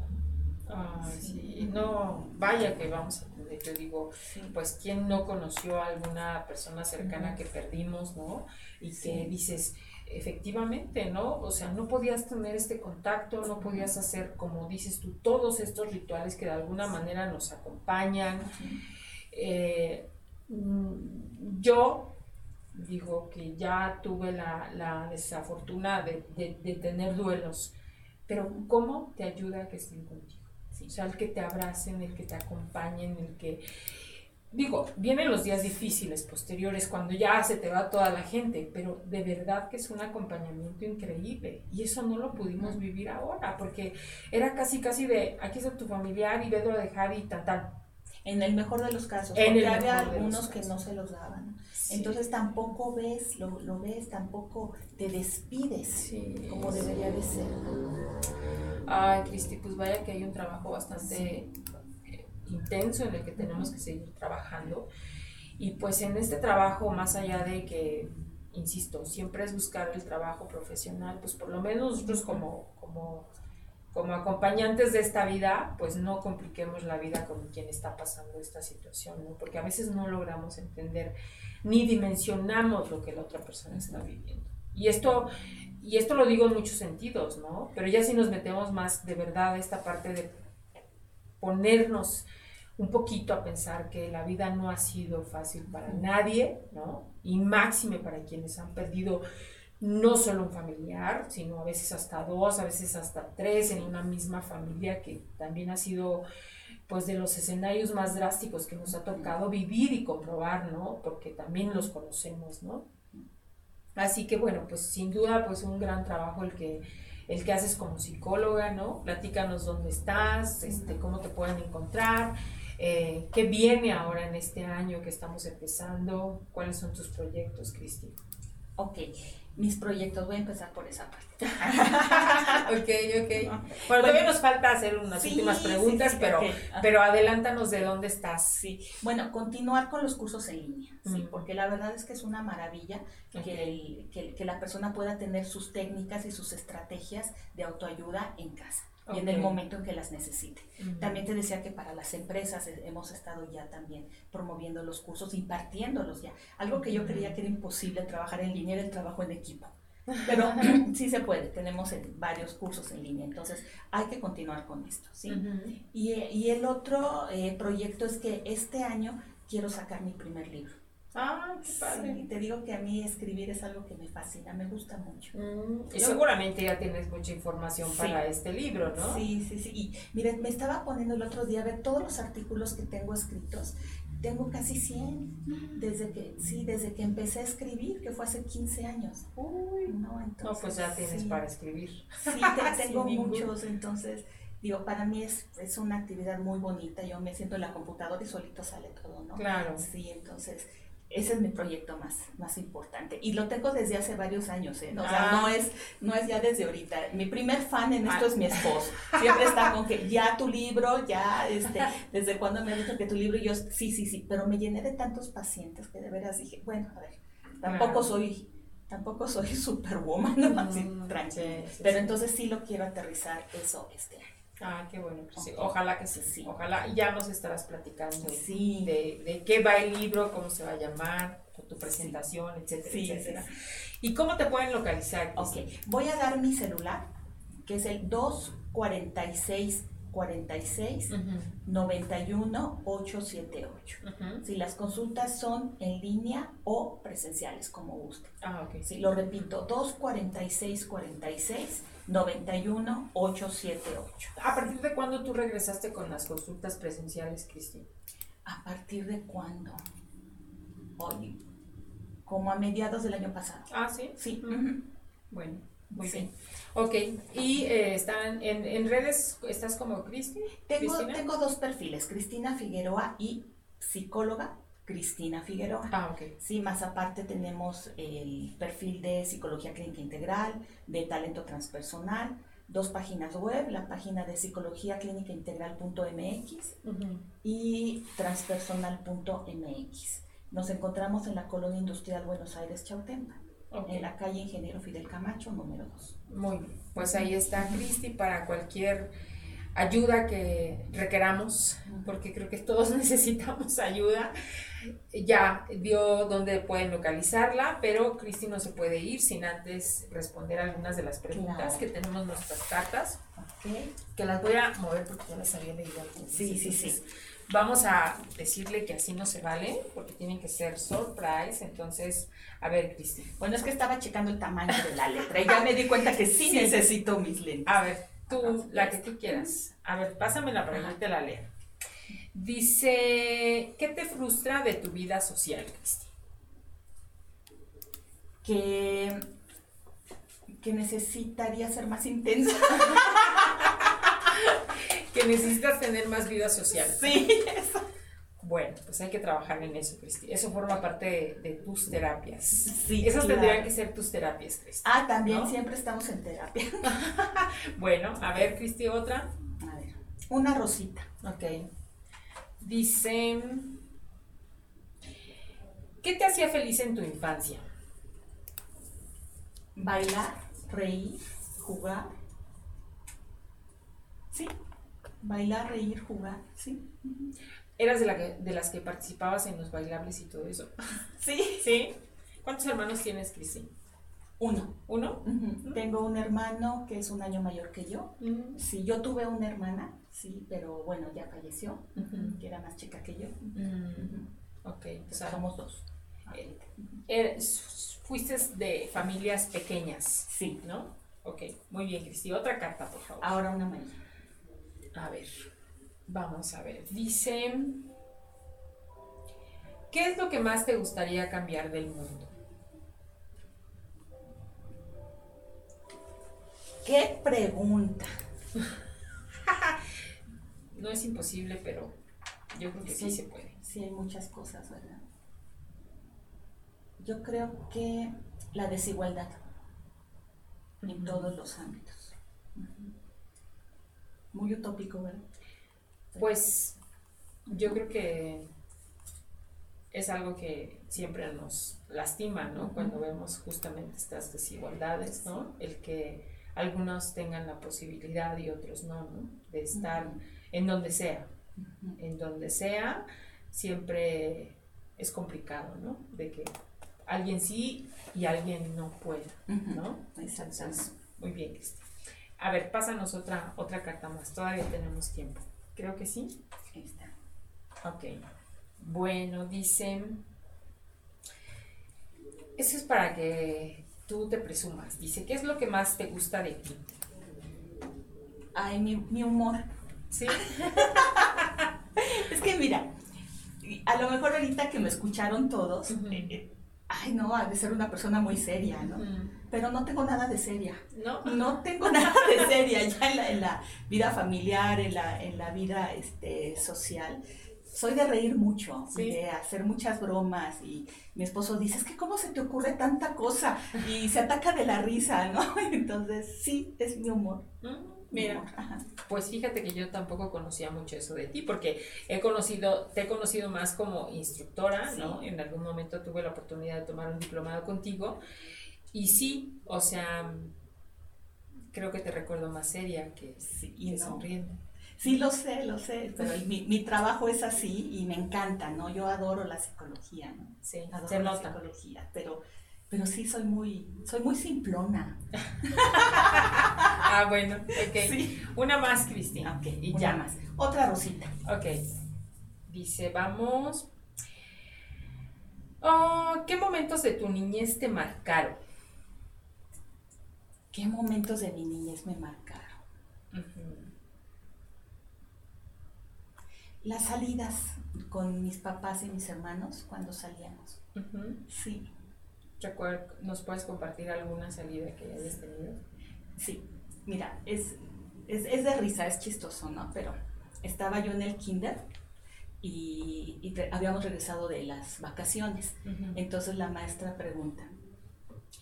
[0.68, 4.10] Ay, sí, no, vaya que vamos a tener, yo digo,
[4.54, 8.46] pues, ¿quién no conoció a alguna persona cercana que perdimos, no?
[8.82, 9.76] Y que dices,
[10.10, 11.40] efectivamente, ¿no?
[11.40, 15.92] O sea, no podías tener este contacto, no podías hacer, como dices tú, todos estos
[15.92, 18.42] rituales que de alguna manera nos acompañan.
[19.32, 20.10] Eh,
[20.48, 22.16] mm, yo
[22.74, 27.74] digo que ya tuve la, la desafortuna de, de, tener duelos,
[28.26, 30.42] pero ¿cómo te ayuda a que estén contigo?
[30.86, 33.60] O sea, el que te abracen, el que te acompañen, el que...
[34.52, 39.02] Digo, vienen los días difíciles posteriores cuando ya se te va toda la gente, pero
[39.06, 41.64] de verdad que es un acompañamiento increíble.
[41.72, 43.94] Y eso no lo pudimos vivir ahora porque
[44.32, 47.74] era casi casi de aquí está tu familiar y vedlo a dejar y tal, tal
[48.24, 51.56] en el mejor de los casos, porque había algunos que no se los daban.
[51.90, 56.14] Entonces tampoco ves, lo, lo, ves, tampoco te despides
[56.50, 57.48] como debería de ser.
[58.86, 61.50] Ay, Cristi, pues vaya que hay un trabajo bastante
[62.50, 64.88] intenso en el que tenemos que seguir trabajando.
[65.58, 68.10] Y pues en este trabajo, más allá de que,
[68.54, 73.28] insisto, siempre es buscar el trabajo profesional, pues por lo menos nosotros como, como
[73.94, 78.62] como acompañantes de esta vida, pues no compliquemos la vida con quien está pasando esta
[78.62, 79.32] situación, ¿no?
[79.32, 81.16] Porque a veces no logramos entender
[81.64, 84.48] ni dimensionamos lo que la otra persona está viviendo.
[84.76, 85.28] Y esto,
[85.82, 87.72] y esto lo digo en muchos sentidos, ¿no?
[87.74, 90.32] Pero ya si nos metemos más de verdad a esta parte de
[91.40, 92.26] ponernos
[92.80, 97.12] un poquito a pensar que la vida no ha sido fácil para nadie, ¿no?
[97.24, 99.22] Y máxime para quienes han perdido
[99.82, 104.02] no solo un familiar, sino a veces hasta dos, a veces hasta tres en una
[104.02, 106.24] misma familia, que también ha sido
[106.88, 111.02] pues de los escenarios más drásticos que nos ha tocado vivir y comprobar, ¿no?
[111.04, 112.86] Porque también los conocemos, ¿no?
[113.94, 116.82] Así que bueno, pues sin duda pues un gran trabajo el que
[117.28, 119.04] el que haces como psicóloga, ¿no?
[119.04, 122.36] Platícanos dónde estás, este, cómo te pueden encontrar,
[122.82, 128.16] eh, qué viene ahora en este año que estamos empezando, cuáles son tus proyectos, Cristina.
[128.78, 129.00] Ok,
[129.58, 131.46] mis proyectos, voy a empezar por esa parte.
[131.46, 132.90] ok,
[133.26, 133.62] ok.
[133.90, 136.40] Bueno, todavía nos falta hacer unas últimas preguntas, pero,
[136.82, 138.54] pero adelántanos de dónde estás.
[138.54, 142.24] Sí, bueno, continuar con los cursos en línea, sí, porque la verdad es que es
[142.24, 144.08] una maravilla que,
[144.38, 149.20] que, la persona pueda tener sus técnicas y sus estrategias de autoayuda en casa y
[149.20, 150.62] en el momento en que las necesite.
[151.00, 156.22] También te decía que para las empresas hemos estado ya también promoviendo los cursos, impartiéndolos
[156.22, 156.34] ya.
[156.58, 159.68] Algo que yo creía que era imposible trabajar en línea era el trabajo en equipo.
[160.28, 160.52] Pero
[160.96, 165.32] sí se puede, tenemos varios cursos en línea, entonces hay que continuar con esto, ¿sí?
[165.94, 170.74] y, y, el otro eh, proyecto es que este año quiero sacar mi primer libro.
[171.16, 172.14] Ah, qué padre.
[172.14, 175.38] Sí, te digo que a mí escribir es algo que me fascina, me gusta mucho.
[175.38, 179.16] Mm, y seguramente ya tienes mucha información para este libro, ¿no?
[179.16, 179.72] Sí, sí, sí.
[179.74, 183.14] Y miren, me estaba poniendo el otro día a ver todos los artículos que tengo
[183.14, 183.76] escritos.
[184.22, 188.86] Tengo casi 100 desde que, sí, desde que empecé a escribir, que fue hace 15
[188.86, 189.26] años.
[189.36, 191.90] Uy, no, entonces, no pues ya tienes para escribir.
[192.22, 192.32] Sí,
[192.78, 194.26] tengo muchos, entonces
[194.62, 198.22] digo, para mí es, es una actividad muy bonita, yo me siento en la computadora
[198.22, 199.36] y solito sale todo, ¿no?
[199.36, 199.76] Claro.
[199.78, 200.68] Sí, entonces
[201.10, 203.20] ese es mi proyecto más, más importante.
[203.22, 204.94] Y lo tengo desde hace varios años, ¿eh?
[204.96, 205.56] O sea, no ah.
[205.56, 206.98] es, no es ya desde ahorita.
[207.14, 208.92] Mi primer fan en esto es mi esposo.
[209.20, 211.80] Siempre está con que ya tu libro, ya, este,
[212.12, 214.60] desde cuando me ha dicho que tu libro, y yo, sí, sí, sí, pero me
[214.60, 217.18] llené de tantos pacientes que de veras dije, bueno, a ver,
[217.60, 218.48] tampoco soy,
[218.88, 221.08] tampoco soy superwoman, no, así, mm,
[221.82, 224.39] pero entonces sí lo quiero aterrizar eso este año.
[224.62, 225.24] Ah, qué bueno.
[225.44, 225.54] sí.
[225.58, 226.46] Ojalá que sí, sí.
[226.48, 228.84] Ojalá ya nos estarás platicando sí.
[228.86, 233.46] de, de, qué va el libro, cómo se va a llamar, tu presentación, etcétera, etcétera.
[234.02, 235.34] ¿Y cómo te pueden localizar?
[235.36, 237.08] Ok, voy a dar mi celular,
[237.66, 241.12] que es el 246 46
[241.66, 243.98] 91 878.
[244.44, 248.30] Si las consultas son en línea o presenciales, como guste.
[248.42, 248.84] Ah, ok.
[248.84, 254.30] Si lo repito, 246 46 91 878.
[254.44, 257.86] ¿A partir de cuándo tú regresaste con las consultas presenciales, Cristina?
[258.46, 259.72] ¿A partir de cuándo?
[260.98, 261.46] Hoy,
[262.26, 263.64] como a mediados del año pasado.
[263.72, 264.12] Ah, sí.
[264.18, 264.44] Sí.
[265.32, 265.60] Bueno,
[265.90, 266.32] muy bien.
[266.74, 266.96] Ok,
[267.34, 270.40] y eh, están en, en, redes, ¿estás como Cristi?
[270.68, 273.46] Tengo, tengo dos perfiles, Cristina Figueroa y
[273.80, 275.90] psicóloga Cristina Figueroa.
[275.92, 276.22] Ah, ok.
[276.40, 283.36] Sí, más aparte tenemos el perfil de Psicología Clínica Integral, de Talento Transpersonal, dos páginas
[283.36, 286.76] web, la página de psicología clínica integral.mx
[287.44, 290.24] y transpersonal.mx.
[290.52, 293.39] Nos encontramos en la colonia industrial Buenos Aires Chautempa,
[293.72, 296.16] en la calle Ingeniero Fidel Camacho, número 2.
[296.36, 299.12] Muy bien, pues ahí está Cristi para cualquier
[299.76, 304.34] ayuda que requeramos, porque creo que todos necesitamos ayuda.
[305.14, 310.96] Ya dio dónde pueden localizarla, pero Cristi no se puede ir sin antes responder algunas
[310.96, 313.20] de las preguntas que tenemos en nuestras cartas,
[314.16, 317.04] que las voy a mover porque ya las había leído Sí, sí, sí.
[317.52, 321.66] Vamos a decirle que así no se vale, porque tienen que ser surprise.
[321.66, 322.28] Entonces,
[322.62, 323.24] a ver, Cristi.
[323.40, 326.16] Bueno, es que estaba checando el tamaño de la letra y ya me di cuenta
[326.16, 327.66] que sí, necesito mis lentes.
[327.68, 329.74] A ver, tú, la que tú quieras.
[329.84, 331.48] A ver, pásame la pregunta y la leo.
[332.36, 336.06] Dice, ¿qué te frustra de tu vida social, Cristi?
[338.44, 339.20] Que,
[340.62, 342.56] que necesitaría ser más intensa.
[345.20, 346.88] que necesitas tener más vida social.
[347.00, 347.82] Sí, eso.
[348.42, 350.32] Bueno, pues hay que trabajar en eso, Cristi.
[350.32, 352.46] Eso forma parte de, tus terapias.
[352.46, 354.82] Sí, Esas tendrían que ser tus terapias, Cristi.
[354.86, 356.66] Ah, también siempre estamos en terapia.
[357.78, 359.32] bueno, a ver, Cristi, otra.
[359.62, 359.94] A ver,
[360.30, 361.06] una rosita.
[361.24, 361.70] Ok.
[362.62, 363.42] Dice,
[366.02, 367.60] ¿qué te hacía feliz en tu infancia?
[369.76, 370.34] Bailar,
[370.72, 371.20] reír,
[371.60, 372.08] jugar.
[374.32, 374.48] Sí,
[375.22, 376.90] bailar, reír, jugar, sí.
[377.78, 380.70] ¿Eras de, la de las que participabas en los bailables y todo eso?
[381.20, 381.42] Sí.
[381.64, 381.90] ¿Sí?
[382.44, 383.70] ¿Cuántos hermanos tienes, Cristi?
[384.40, 384.74] Uno.
[384.88, 385.24] ¿Uno?
[385.74, 388.16] Tengo un hermano que es un año mayor que yo.
[388.58, 391.80] Sí, yo tuve una hermana sí, pero bueno, ya falleció,
[392.40, 393.28] que era más chica que yo.
[394.64, 395.84] Ok, o sea, somos dos.
[397.08, 397.40] Eh,
[398.04, 400.28] fuiste de familias pequeñas.
[400.30, 400.62] Sí.
[400.66, 400.96] ¿No?
[401.24, 402.32] Ok, muy bien, Cristi.
[402.32, 403.24] Otra carta, por favor.
[403.26, 403.92] Ahora una mañana.
[404.96, 405.28] A ver,
[406.08, 406.88] vamos a ver.
[406.90, 407.56] Dice,
[409.92, 412.28] ¿qué es lo que más te gustaría cambiar del mundo?
[416.86, 418.06] ¿Qué pregunta?
[420.78, 421.94] no es imposible, pero
[422.60, 423.56] yo creo que sí, se puede.
[423.62, 424.98] Sí, hay muchas cosas, ¿verdad?
[427.06, 428.12] Yo creo que
[428.54, 429.30] la desigualdad
[430.82, 431.99] en todos los ámbitos.
[434.34, 435.20] Muy utópico, ¿verdad?
[436.20, 436.78] Pues
[437.46, 438.46] yo creo que
[439.92, 442.74] es algo que siempre nos lastima, ¿no?
[442.74, 445.56] Cuando vemos justamente estas desigualdades, ¿no?
[445.60, 449.30] El que algunos tengan la posibilidad y otros no, ¿no?
[449.52, 450.12] De estar
[450.52, 451.28] en donde sea.
[451.98, 453.06] En donde sea,
[453.50, 454.54] siempre
[454.98, 455.98] es complicado, ¿no?
[456.12, 456.46] De que
[457.06, 459.98] alguien sí y alguien no pueda, ¿no?
[460.18, 461.82] Entonces, muy bien, Cristi.
[462.40, 464.34] A ver, pásanos otra, otra carta más.
[464.34, 465.42] Todavía tenemos tiempo.
[465.76, 466.44] Creo que sí.
[466.74, 467.90] Ahí está.
[467.90, 468.06] Ok.
[468.80, 470.04] Bueno, dice.
[472.58, 475.00] Eso es para que tú te presumas.
[475.00, 476.76] Dice, ¿qué es lo que más te gusta de ti?
[478.56, 479.64] Ay, mi, humor.
[480.10, 480.26] Sí.
[482.32, 482.92] es que mira,
[483.86, 485.92] a lo mejor ahorita que me escucharon todos,
[487.02, 488.98] ay, no, ha de ser una persona muy seria, ¿no?
[489.50, 490.76] Pero no tengo nada de seria.
[491.04, 491.24] ¿No?
[491.26, 495.94] No tengo nada de seria ya en la, vida familiar, en la, en la vida
[495.94, 497.24] este, social.
[497.72, 502.18] Soy de reír mucho, de hacer muchas bromas y mi esposo dice, es que cómo
[502.18, 505.42] se te ocurre tanta cosa y se ataca de la risa, ¿no?
[505.72, 507.44] Entonces, sí, es mi humor.
[507.62, 507.99] Mm.
[508.12, 508.44] Mira,
[509.08, 513.08] pues fíjate que yo tampoco conocía mucho eso de ti, porque he conocido, te he
[513.08, 515.22] conocido más como instructora, ¿no?
[515.22, 518.20] En algún momento tuve la oportunidad de tomar un diplomado contigo.
[518.92, 520.34] Y sí, o sea,
[521.72, 524.54] creo que te recuerdo más seria que, sí, sonriendo.
[524.98, 528.90] Sí, lo sé, lo sé, pero mi, mi, trabajo es así y me encanta, ¿no?
[528.90, 530.48] Yo adoro la psicología, ¿no?
[530.62, 532.42] Sí, adoro la psicología, pero
[532.90, 535.20] pero sí soy muy, soy muy simplona.
[535.76, 538.56] ah, bueno, ok.
[538.56, 539.58] Una más, Cristina.
[539.58, 540.36] Ok, y ya más.
[540.58, 541.28] Otra rosita.
[541.48, 541.66] Ok.
[542.70, 543.88] Dice, vamos.
[545.82, 548.56] Oh, ¿Qué momentos de tu niñez te marcaron?
[550.72, 552.60] ¿Qué momentos de mi niñez me marcaron?
[556.84, 557.56] Las salidas
[558.10, 560.82] con mis papás y mis hermanos cuando salíamos.
[561.48, 561.88] Sí
[563.22, 565.74] ¿Nos puedes compartir alguna salida que hayas tenido?
[566.38, 566.70] Sí,
[567.06, 567.76] mira, es,
[568.28, 569.90] es, de risa, es chistoso, ¿no?
[569.94, 570.14] Pero
[570.62, 571.86] estaba yo en el kinder
[572.62, 575.74] y, habíamos regresado de las vacaciones.
[576.16, 577.64] Entonces la maestra pregunta,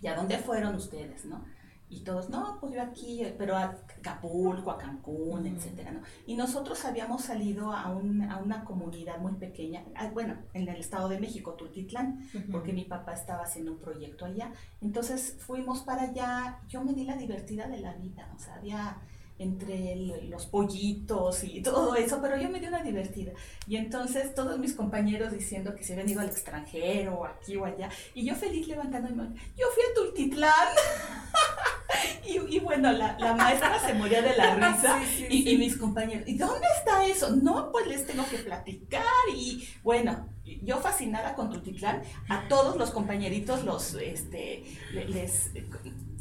[0.02, 1.46] ¿y a dónde fueron ustedes, no?
[1.90, 3.64] Y todos, no, pues yo aquí, pero a
[4.00, 6.02] Acapulco, a Cancún, etcétera, ¿no?
[6.26, 11.08] Y nosotros habíamos salido a, a, una comunidad muy pequeña, ah, bueno, en el Estado
[11.08, 14.52] de México, Tultitlán, porque mi papá estaba haciendo un proyecto allá.
[14.82, 18.98] Entonces fuimos para allá, yo me di la divertida de la vida, o sea, había
[19.40, 19.96] entre
[20.30, 23.32] los pollitos y todo eso, pero yo me di una divertida.
[23.68, 27.90] Y entonces todos mis compañeros diciendo que se habían ido al extranjero, aquí o allá,
[28.14, 30.52] y yo feliz levantando mi mano, yo fui a Tultitlán.
[32.50, 36.68] y, bueno, la, maestra se moría de la risa y, y, mis compañeros, ¿y dónde
[36.78, 37.36] está eso?
[37.36, 39.04] No, pues les tengo que platicar
[39.36, 40.30] y bueno,
[40.64, 45.52] yo fascinada con Tultitlán, a todos los compañeritos los, este, les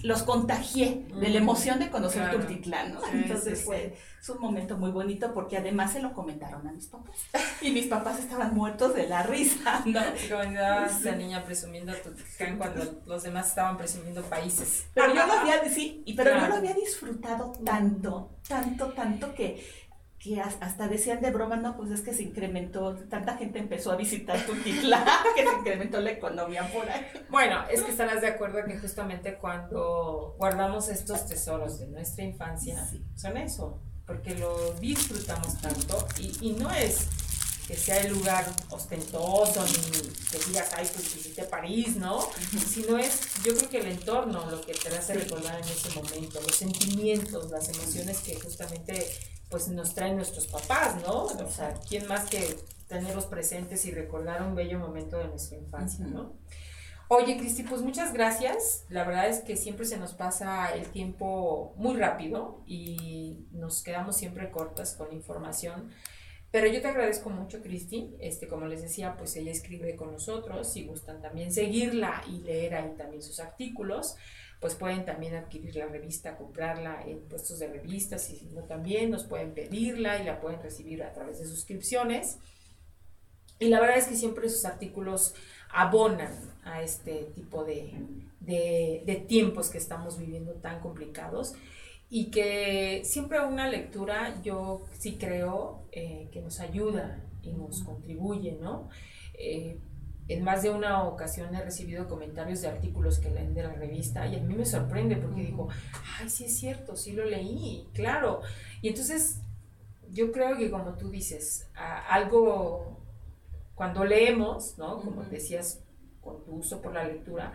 [0.02, 3.00] los contagié de la emoción de conocer Tultitlán, ¿no?
[3.12, 3.96] Entonces fue
[4.28, 7.16] un momento muy bonito porque además se lo comentaron a mis papás
[7.60, 10.00] y mis papás estaban muertos de la risa, ¿no?
[10.28, 14.86] Como esa niña presumiendo Tultitlán cuando los demás estaban presumiendo países.
[14.94, 19.85] Pero yo lo había, sí, pero yo lo había disfrutado tanto, tanto, tanto que
[20.26, 23.96] que hasta decían de broma, no, pues es que se incrementó, tanta gente empezó a
[23.96, 25.04] visitar Tultitlán,
[25.36, 27.06] que se incrementó la economía por ahí.
[27.30, 32.88] Bueno, es que estarás de acuerdo que justamente cuando guardamos estos tesoros de nuestra infancia,
[33.14, 37.08] son eso, porque lo disfrutamos tanto y, no es
[37.66, 40.00] que sea el lugar ostentoso, ni
[40.30, 42.20] que digas, ay, pues visité París, ¿no?
[42.68, 46.40] Sino es, yo creo que el entorno lo que te hace recordar en ese momento,
[46.40, 49.06] los sentimientos, las emociones que justamente
[49.50, 51.24] pues nos traen nuestros papás, ¿no?
[51.24, 52.56] O sea, ¿quién más que
[52.88, 56.34] tenerlos presentes y recordar un bello momento de nuestra infancia, ¿no?
[57.08, 58.84] Oye, Cristi, pues muchas gracias.
[58.88, 64.16] La verdad es que siempre se nos pasa el tiempo muy rápido y nos quedamos
[64.16, 65.92] siempre cortas con información.
[66.56, 68.16] Pero yo te agradezco mucho, Cristi.
[68.18, 70.72] Este, como les decía, pues ella escribe con nosotros.
[70.72, 74.16] Si gustan también seguirla y leer ahí también sus artículos
[74.58, 79.10] pues pueden también adquirir la revista, comprarla en puestos de revistas y si no también
[79.10, 82.38] nos pueden pedirla y la pueden recibir a través de suscripciones.
[83.58, 85.34] Y la verdad es que siempre sus artículos
[85.68, 86.32] abonan
[86.64, 87.92] a este tipo de,
[89.28, 91.52] tiempos que estamos viviendo tan complicados
[92.08, 98.58] y que siempre una lectura yo sí creo eh, que nos ayuda y nos contribuye,
[98.60, 98.88] ¿no?
[99.38, 99.78] Eh,
[100.28, 104.26] en más de una ocasión he recibido comentarios de artículos que leen de la revista
[104.26, 105.68] y a mí me sorprende porque digo,
[106.18, 108.40] ay, sí es cierto, sí lo leí, claro.
[108.82, 109.40] Y entonces
[110.10, 111.68] yo creo que como tú dices,
[112.08, 112.98] algo,
[113.74, 115.00] cuando leemos, ¿no?
[115.00, 115.80] Como decías,
[116.20, 117.52] con tu uso por la lectura,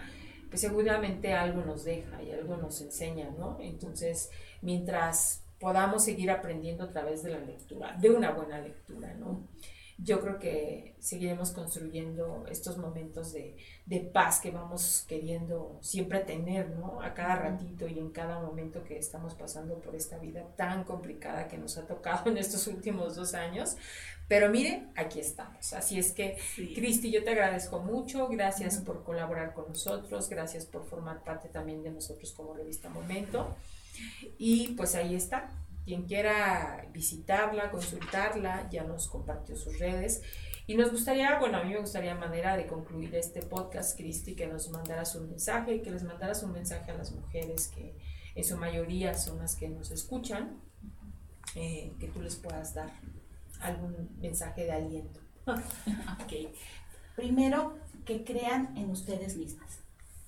[0.52, 3.58] pues seguramente algo nos deja y algo nos enseña, ¿no?
[3.62, 4.30] Entonces,
[4.62, 9.48] mientras podamos seguir aprendiendo a través de la lectura, de una buena lectura, ¿no?
[10.04, 13.56] Yo creo que seguiremos construyendo estos momentos de,
[14.14, 17.02] paz que vamos queriendo siempre tener, ¿no?
[17.02, 21.48] A cada ratito y en cada momento que estamos pasando por esta vida tan complicada
[21.48, 23.76] que nos ha tocado en estos últimos dos años.
[24.28, 25.74] Pero mire, aquí estamos.
[25.74, 28.28] Así es que, Cristi, yo te agradezco mucho.
[28.30, 30.30] Gracias por colaborar con nosotros.
[30.30, 33.56] Gracias por formar parte también de nosotros como revista Momento.
[34.38, 35.52] Y pues ahí está
[35.86, 40.22] quien quiera visitarla, consultarla, ya nos compartió sus redes.
[40.68, 44.48] Y nos gustaría, bueno, a mí me gustaría manera de concluir este podcast, Cristi, que
[44.48, 47.98] nos mandaras un mensaje, que les mandaras un mensaje a las mujeres que
[48.36, 50.62] en su mayoría son las que nos escuchan,
[51.56, 52.92] eh, que tú les puedas dar
[53.60, 55.20] algún mensaje de aliento.
[56.24, 56.54] okay.
[57.16, 59.80] Primero, que crean en ustedes mismas.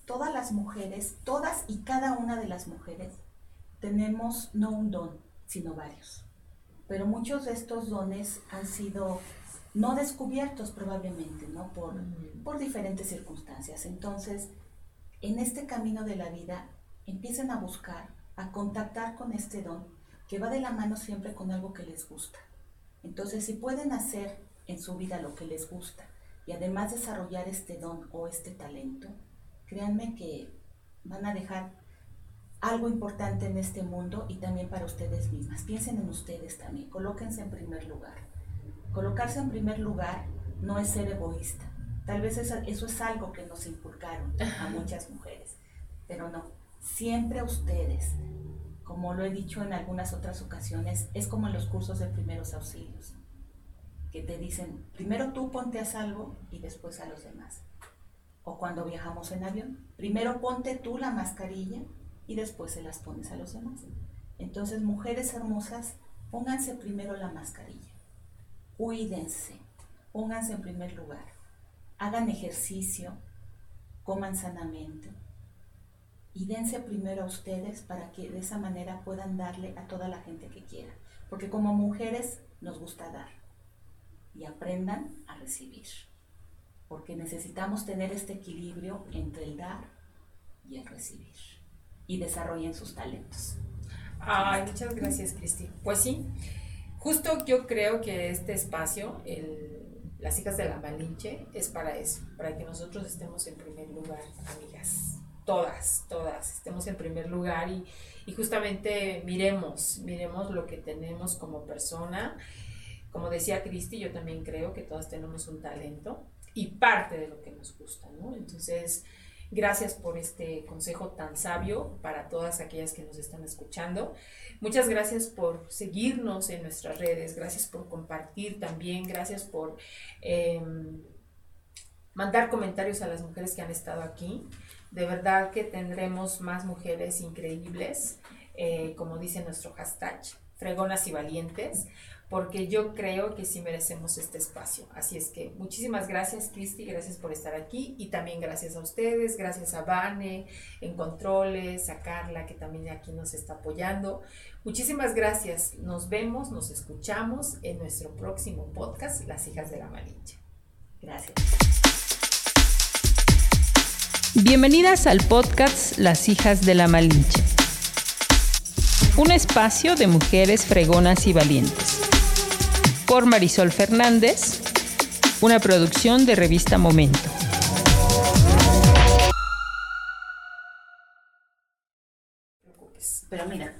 [0.05, 3.13] Todas las mujeres, todas y cada una de las mujeres,
[3.79, 5.22] tenemos no un don,
[5.53, 6.25] sino varios.
[6.87, 9.21] Pero muchos de estos dones han sido
[9.75, 11.71] no descubiertos probablemente, ¿no?
[11.73, 11.93] Por,
[12.43, 13.85] por diferentes circunstancias.
[13.85, 14.49] Entonces,
[15.21, 16.69] en este camino de la vida,
[17.05, 19.85] empiecen a buscar, a contactar con este don,
[20.27, 22.39] que va de la mano siempre con algo que les gusta.
[23.03, 26.03] Entonces, si pueden hacer en su vida lo que les gusta
[26.47, 29.07] y además desarrollar este don o este talento,
[29.67, 30.49] créanme que
[31.03, 31.82] van a dejar
[32.63, 35.63] algo importante en este mundo y también para ustedes mismas.
[35.63, 38.15] Piensen en ustedes también, colóquense en primer lugar.
[38.93, 40.23] Colocarse en primer lugar
[40.61, 41.65] no es ser egoísta.
[42.05, 45.57] Tal vez eso, es algo que nos inculcaron a muchas mujeres,
[46.07, 46.45] pero no.
[46.79, 48.13] Siempre ustedes,
[48.85, 52.53] como lo he dicho en algunas otras ocasiones, es como en los cursos de primeros
[52.53, 53.13] auxilios,
[54.13, 57.61] que te dicen, primero tú ponte a salvo y después a los demás.
[58.45, 61.81] O cuando viajamos en avión, primero ponte tú la mascarilla
[62.27, 63.81] y después se las pones a los demás.
[64.37, 65.95] Entonces, mujeres hermosas,
[66.31, 67.91] pónganse primero la mascarilla,
[68.77, 69.59] cuídense,
[70.11, 71.25] pónganse en primer lugar,
[71.97, 73.13] hagan ejercicio,
[74.03, 75.09] coman sanamente
[76.33, 80.21] y dense primero a ustedes para que de esa manera puedan darle a toda la
[80.21, 80.93] gente que quiera.
[81.29, 83.29] Porque como mujeres nos gusta dar
[84.33, 85.85] y aprendan a recibir.
[86.87, 89.85] Porque necesitamos tener este equilibrio entre el dar
[90.67, 91.35] y el recibir
[92.13, 93.55] y desarrollen sus talentos.
[94.19, 95.67] Ay, muchas gracias, Cristi.
[95.83, 96.25] Pues sí,
[96.99, 99.21] justo yo creo que este espacio,
[100.19, 104.21] las hijas de la Malinche, es para eso, para que nosotros estemos en primer lugar,
[104.45, 105.17] amigas.
[105.43, 107.83] Todas, todas, estemos en primer lugar y,
[108.27, 112.37] y justamente miremos, miremos lo que tenemos como persona.
[113.11, 117.41] Como decía Cristi, yo también creo que todas tenemos un talento y parte de lo
[117.41, 118.35] que nos gusta, ¿no?
[118.35, 119.03] Entonces,
[119.55, 124.15] Gracias por este consejo tan sabio para todas aquellas que nos están escuchando.
[124.61, 129.77] Muchas gracias por seguirnos en nuestras redes, gracias por compartir también, gracias por
[130.21, 131.03] em,
[132.15, 134.43] mandar comentarios a las mujeres que han estado aquí.
[134.89, 138.19] De verdad que tendremos más mujeres increíbles,
[138.55, 140.19] eh, como dice nuestro hashtag,
[140.55, 141.85] fregonas y valientes
[142.33, 144.87] porque yo creo que sí merecemos este espacio.
[144.95, 149.37] Así es que muchísimas gracias, Cristi, gracias por estar aquí y también gracias a ustedes,
[149.37, 150.47] gracias a Vane
[150.81, 154.23] en controles, a Carla que también aquí nos está apoyando.
[154.63, 155.75] Muchísimas gracias.
[155.75, 160.39] Nos vemos, nos escuchamos en nuestro próximo podcast, Las hijas de la Malinche.
[161.03, 161.35] Gracias.
[164.41, 167.43] Bienvenidas al podcast Las hijas de la Malinche.
[169.17, 172.12] Un espacio de mujeres fregonas y valientes
[173.05, 174.61] por Marisol Fernández,
[175.41, 177.19] una producción de revista Momento.
[183.29, 183.72] Pero mira,